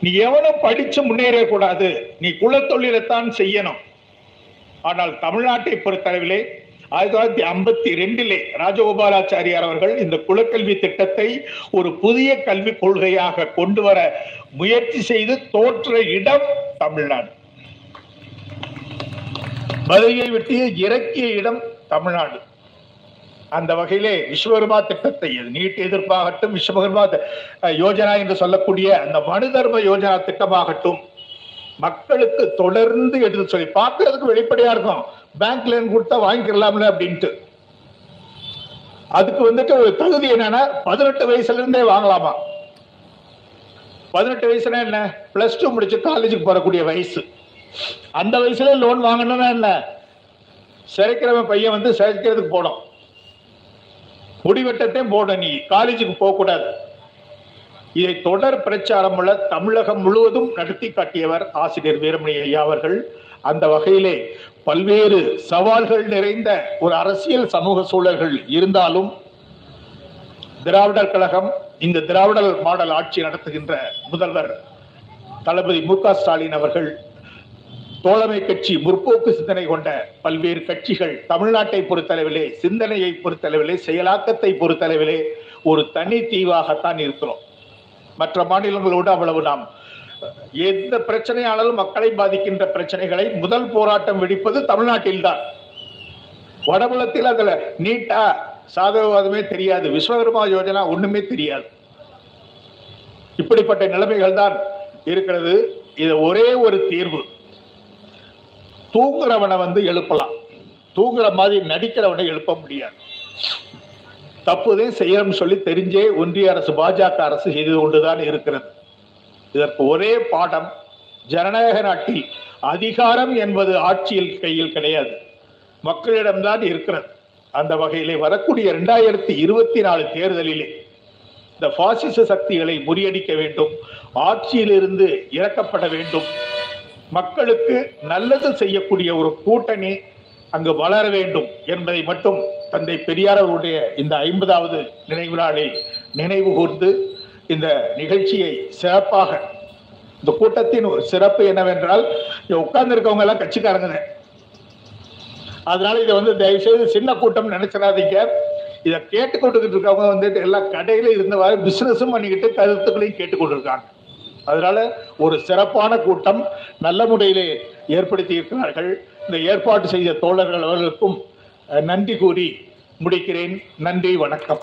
நீ 0.00 0.12
எவனும் 0.12 0.60
படிச்சு 0.60 1.00
முன்னேறக்கூடாது 1.02 2.06
நீ 2.18 2.28
குலத்தொழிலைத்தான் 2.28 3.28
செய்யணும். 3.38 3.80
ஆனால் 4.82 5.18
தமிழ்நாட்டை 5.20 5.74
பொறுத்தளவிலே 5.84 6.62
ஆயிரத்தி 6.88 7.14
தொள்ளாயிரத்தி 7.16 7.44
ஐம்பத்தி 7.52 7.90
ரெண்டிலே 8.00 8.38
ராஜகோபாலாச்சாரியார் 8.58 9.66
அவர்கள் 9.68 9.98
இந்த 9.98 10.16
குலக்கல்வி 10.28 10.78
திட்டத்தை 10.78 11.44
ஒரு 11.70 11.92
புதிய 11.92 12.42
கல்விக் 12.42 12.80
கொள்கையாக 12.80 13.52
கொண்டு 13.52 13.82
வர 13.82 13.98
முயற்சி 14.50 15.02
செய்து 15.02 15.50
தோற்ற 15.50 16.00
இடம் 16.00 16.46
தமிழ்நாடு. 16.78 17.30
மதுரையை 19.86 20.30
விட்டு 20.30 20.76
இறக்கிய 20.76 21.26
இடம் 21.26 21.62
தமிழ்நாடு. 21.88 22.38
அந்த 23.48 23.74
வகையிலே 23.74 24.12
விஸ்வகர்மா 24.30 24.86
திட்டத்தை 24.86 25.30
நீட் 25.54 25.80
எதிர்ப்பாகட்டும் 25.86 26.54
விஸ்வகர்மா 26.58 27.02
யோஜனா 27.62 28.14
என்று 28.18 28.36
சொல்லக்கூடிய 28.36 28.88
அந்த 29.00 29.20
மனு 29.20 29.50
தர்ம 29.50 29.80
யோஜனா 29.80 30.14
திட்டமாகட்டும் 30.28 31.00
மக்களுக்கு 31.78 32.54
தொடர்ந்து 32.56 33.20
எடுத்து 33.20 33.48
சொல்லி 33.48 33.66
பார்க்கறதுக்கு 33.66 34.30
வெளிப்படையா 34.32 34.70
இருக்கும். 34.70 35.02
பேங்க் 35.38 35.66
லோன் 35.66 35.92
கொடுத்தா 35.94 36.16
வாங்கிக்கலாம்ல 36.26 36.88
அப்படின்ட்டு. 36.92 37.30
அதுக்கு 39.08 39.40
வந்துட்டு 39.50 39.72
ஒரு 39.80 39.96
தகுதி 39.96 40.32
என்னன்னா 40.32 40.60
பதினெட்டு 40.84 41.24
வயசுல 41.30 41.60
இருந்தே 41.60 41.80
வாங்கலாமா? 41.80 42.32
பதினெட்டு 44.10 44.46
வயசுனா 44.50 44.78
என்ன? 44.84 45.00
பிளஸ் 45.34 45.58
டூ 45.60 45.70
முடிச்சு 45.70 45.96
காலேஜுக்கு 46.04 46.46
போறக்கூடிய 46.46 46.84
வயசு. 46.84 47.24
அந்த 48.12 48.38
வயசுல 48.38 48.76
லோன் 48.78 49.04
வாங்கணும்னா 49.04 49.48
என்ன? 49.48 49.68
சிறைக்கிறவன் 50.88 51.50
பையன் 51.52 51.74
வந்து 51.76 51.90
சிறைக்கிறதுக்கு 51.92 52.54
போனோம் 52.56 52.80
முடிவெட்டத்தையும் 54.44 55.08
போட 55.08 55.36
நீ. 55.36 55.50
காலேஜுக்கு 55.72 56.14
போகக்கூடாது. 56.18 56.66
இதை 57.92 58.22
தொடர் 58.22 58.62
பிரச்சாரம் 58.62 59.16
உள்ள 59.16 59.34
தமிழகம் 59.34 60.02
முழுவதும் 60.02 60.52
நடத்தி 60.54 60.88
காட்டியவர் 60.90 61.50
ஆசிரியர் 61.52 62.00
வீரமணி 62.00 62.34
ஐயா 62.42 62.62
அவர்கள். 62.62 62.96
அந்த 63.40 63.64
வகையிலே 63.68 64.36
பல்வேறு 64.64 65.38
சவால்கள் 65.38 66.04
நிறைந்த 66.04 66.50
ஒரு 66.80 66.94
அரசியல் 66.94 67.48
சமூக 67.48 67.82
சூழல்கள் 67.82 68.36
இருந்தாலும் 68.48 69.10
திராவிடர் 70.64 71.10
கழகம் 71.10 71.50
இந்த 71.78 72.00
திராவிடர் 72.00 72.62
மாடல் 72.62 72.90
ஆட்சி 72.90 73.20
நடத்துகின்ற 73.22 73.74
முதல்வர் 74.10 74.52
தளபதி 75.44 75.80
மு 75.80 76.00
க 76.00 76.14
ஸ்டாலின் 76.14 76.52
அவர்கள் 76.52 76.88
தோழமை 78.04 78.38
கட்சி 78.46 78.74
முற்போக்கு 78.84 79.30
சிந்தனை 79.36 79.64
கொண்ட 79.66 79.88
பல்வேறு 80.24 80.60
கட்சிகள் 80.68 81.14
தமிழ்நாட்டை 81.28 81.80
பொறுத்தளவிலே 81.90 82.42
சிந்தனையை 82.62 83.10
பொறுத்தளவிலே 83.24 83.74
செயலாக்கத்தை 83.86 84.50
பொறுத்தளவிலே 84.62 85.18
ஒரு 85.70 85.82
தனி 85.96 86.18
தீவாகத்தான் 86.32 86.98
இருக்கிறோம். 87.04 87.40
மற்ற 88.20 88.44
மாநிலங்களோடு 88.50 89.10
அவ்வளவு 89.14 89.42
நாம் 89.48 89.62
எந்த 90.52 90.94
பிரச்சனையானாலும் 91.08 91.80
மக்களை 91.82 92.10
பாதிக்கின்ற 92.18 92.64
பிரச்சனைகளை 92.76 93.24
முதல் 93.42 93.68
போராட்டம் 93.74 94.20
வெடிப்பது 94.22 94.58
தமிழ்நாட்டில்தான். 94.70 95.40
வடபுலத்தில் 96.66 97.30
அதுல 97.32 97.50
நீட்டா 97.86 98.22
சாதகவாதமே 98.76 99.40
தெரியாது 99.48 99.88
விஸ்வகர்மா 99.96 100.42
யோஜனா 100.54 100.82
ஒண்ணுமே 100.94 101.22
தெரியாது. 101.32 101.66
இப்படிப்பட்ட 103.36 103.86
நிலைமைகள் 103.86 104.40
தான் 104.40 104.56
இருக்கிறது. 105.04 105.54
இது 106.04 106.14
ஒரே 106.28 106.46
ஒரு 106.66 106.78
தீர்வு. 106.90 107.22
தூங்குறவனை 108.94 109.58
வந்து 109.58 109.84
எழுப்பலாம். 109.84 110.30
தூங்குற 110.96 111.32
மாதிரி 111.32 111.66
நடிக்கிறவனை 111.66 112.26
எழுப்ப 112.26 112.54
முடியாது. 112.54 112.92
தப்புதான் 114.46 115.02
செய்யணும்னு 115.02 115.30
சொல்லி 115.30 115.54
தெரிஞ்சே 115.54 116.16
ஒன்றிய 116.16 116.50
அரசு 116.50 116.72
பாஜக 116.72 117.16
அரசு 117.16 117.52
செய்து 117.52 117.76
கொண்டுதான் 117.76 118.22
இருக்கிறது. 118.22 118.64
இதற்கு 119.52 119.86
ஒரே 119.86 120.18
பாடம் 120.18 120.72
ஜனநாயக 121.26 121.80
நாட்டில் 121.80 122.24
அதிகாரம் 122.60 123.36
என்பது 123.36 123.76
ஆட்சியில் 123.78 124.40
கையில் 124.40 124.72
கிடையாது. 124.72 125.10
மக்களிடம்தான் 125.84 126.62
இருக்கிறது. 126.62 127.06
அந்த 127.50 127.76
வகையிலே 127.76 128.16
வரக்கூடிய 128.16 128.72
இரண்டாயிரத்தி 128.72 129.38
இருபத்தி 129.38 129.80
நாலு 129.80 130.02
தேர்தலிலே 130.02 130.70
இந்த 131.52 131.74
பாசிச 131.76 132.24
சக்திகளை 132.24 132.82
முறியடிக்க 132.86 133.36
வேண்டும். 133.36 133.72
ஆட்சியிலிருந்து 134.14 135.26
இறக்கப்பட 135.30 135.90
வேண்டும். 135.90 136.52
மக்களுக்கு 137.10 137.92
நல்லது 138.02 138.56
செய்யக்கூடிய 138.56 139.16
ஒரு 139.16 139.36
கூட்டணி 139.44 139.98
அங்கு 140.50 140.74
வளர 140.74 141.08
வேண்டும் 141.08 141.48
என்பதை 141.66 142.02
மட்டும் 142.02 142.38
தந்தை 142.70 142.96
பெரியார் 142.96 143.38
அவருடைய 143.38 143.92
இந்த 143.96 144.16
ஐம்பதாவது 144.16 144.90
நினைவு 145.06 145.36
நாளில் 145.36 145.82
நினைவு 146.12 146.54
கூர்ந்து 146.54 147.20
இந்த 147.46 147.92
நிகழ்ச்சியை 147.96 148.68
சிறப்பாக 148.70 149.40
இந்த 150.20 150.32
கூட்டத்தின் 150.32 150.84
ஒரு 150.84 151.02
சிறப்பு 151.02 151.44
என்னவென்றால் 151.44 152.04
உட்கார்ந்து 152.54 152.94
இருக்கவங்க 152.96 153.20
எல்லாம் 153.20 153.38
கட்சிக்காரங்க 153.38 154.00
அதனால 155.64 156.00
இதை 156.00 156.14
வந்து 156.14 156.36
தயவு 156.36 156.60
செய்து 156.60 156.88
சின்ன 156.88 157.14
கூட்டம் 157.14 157.52
நினைச்சிடாதீங்க. 157.52 158.26
இதை 158.82 159.00
கேட்டுக்கொண்டுகிட்டு 159.10 159.76
இருக்கவங்க 159.76 160.14
வந்துட்டு 160.14 160.40
எல்லா 160.40 160.58
கடையில 160.58 161.12
இருந்தவாறு 161.12 161.56
பிசினஸும் 161.56 162.10
பண்ணிக்கிட்டு 162.10 162.54
கருத்துக்களையும் 162.54 163.16
கேட்டுக்கொண்டு 163.16 163.54
இருக்காங்க 163.54 163.93
அதனால 164.44 164.78
ஒரு 165.18 165.36
சிறப்பான 165.40 165.98
கூட்டம் 166.06 166.40
நல்ல 166.86 167.06
முறையிலே 167.06 167.46
ஏற்படுத்தி 167.98 168.34
இருக்கிறார்கள். 168.34 168.90
இந்த 169.26 169.38
ஏற்பாடு 169.52 169.88
செய்த 169.88 170.12
தோழர்கள் 170.12 170.66
அவர்களுக்கும் 170.68 171.16
நன்றி 171.90 172.16
கூறி 172.16 172.46
முடிக்கிறேன். 173.04 173.54
நன்றி 173.78 174.16
வணக்கம். 174.16 174.62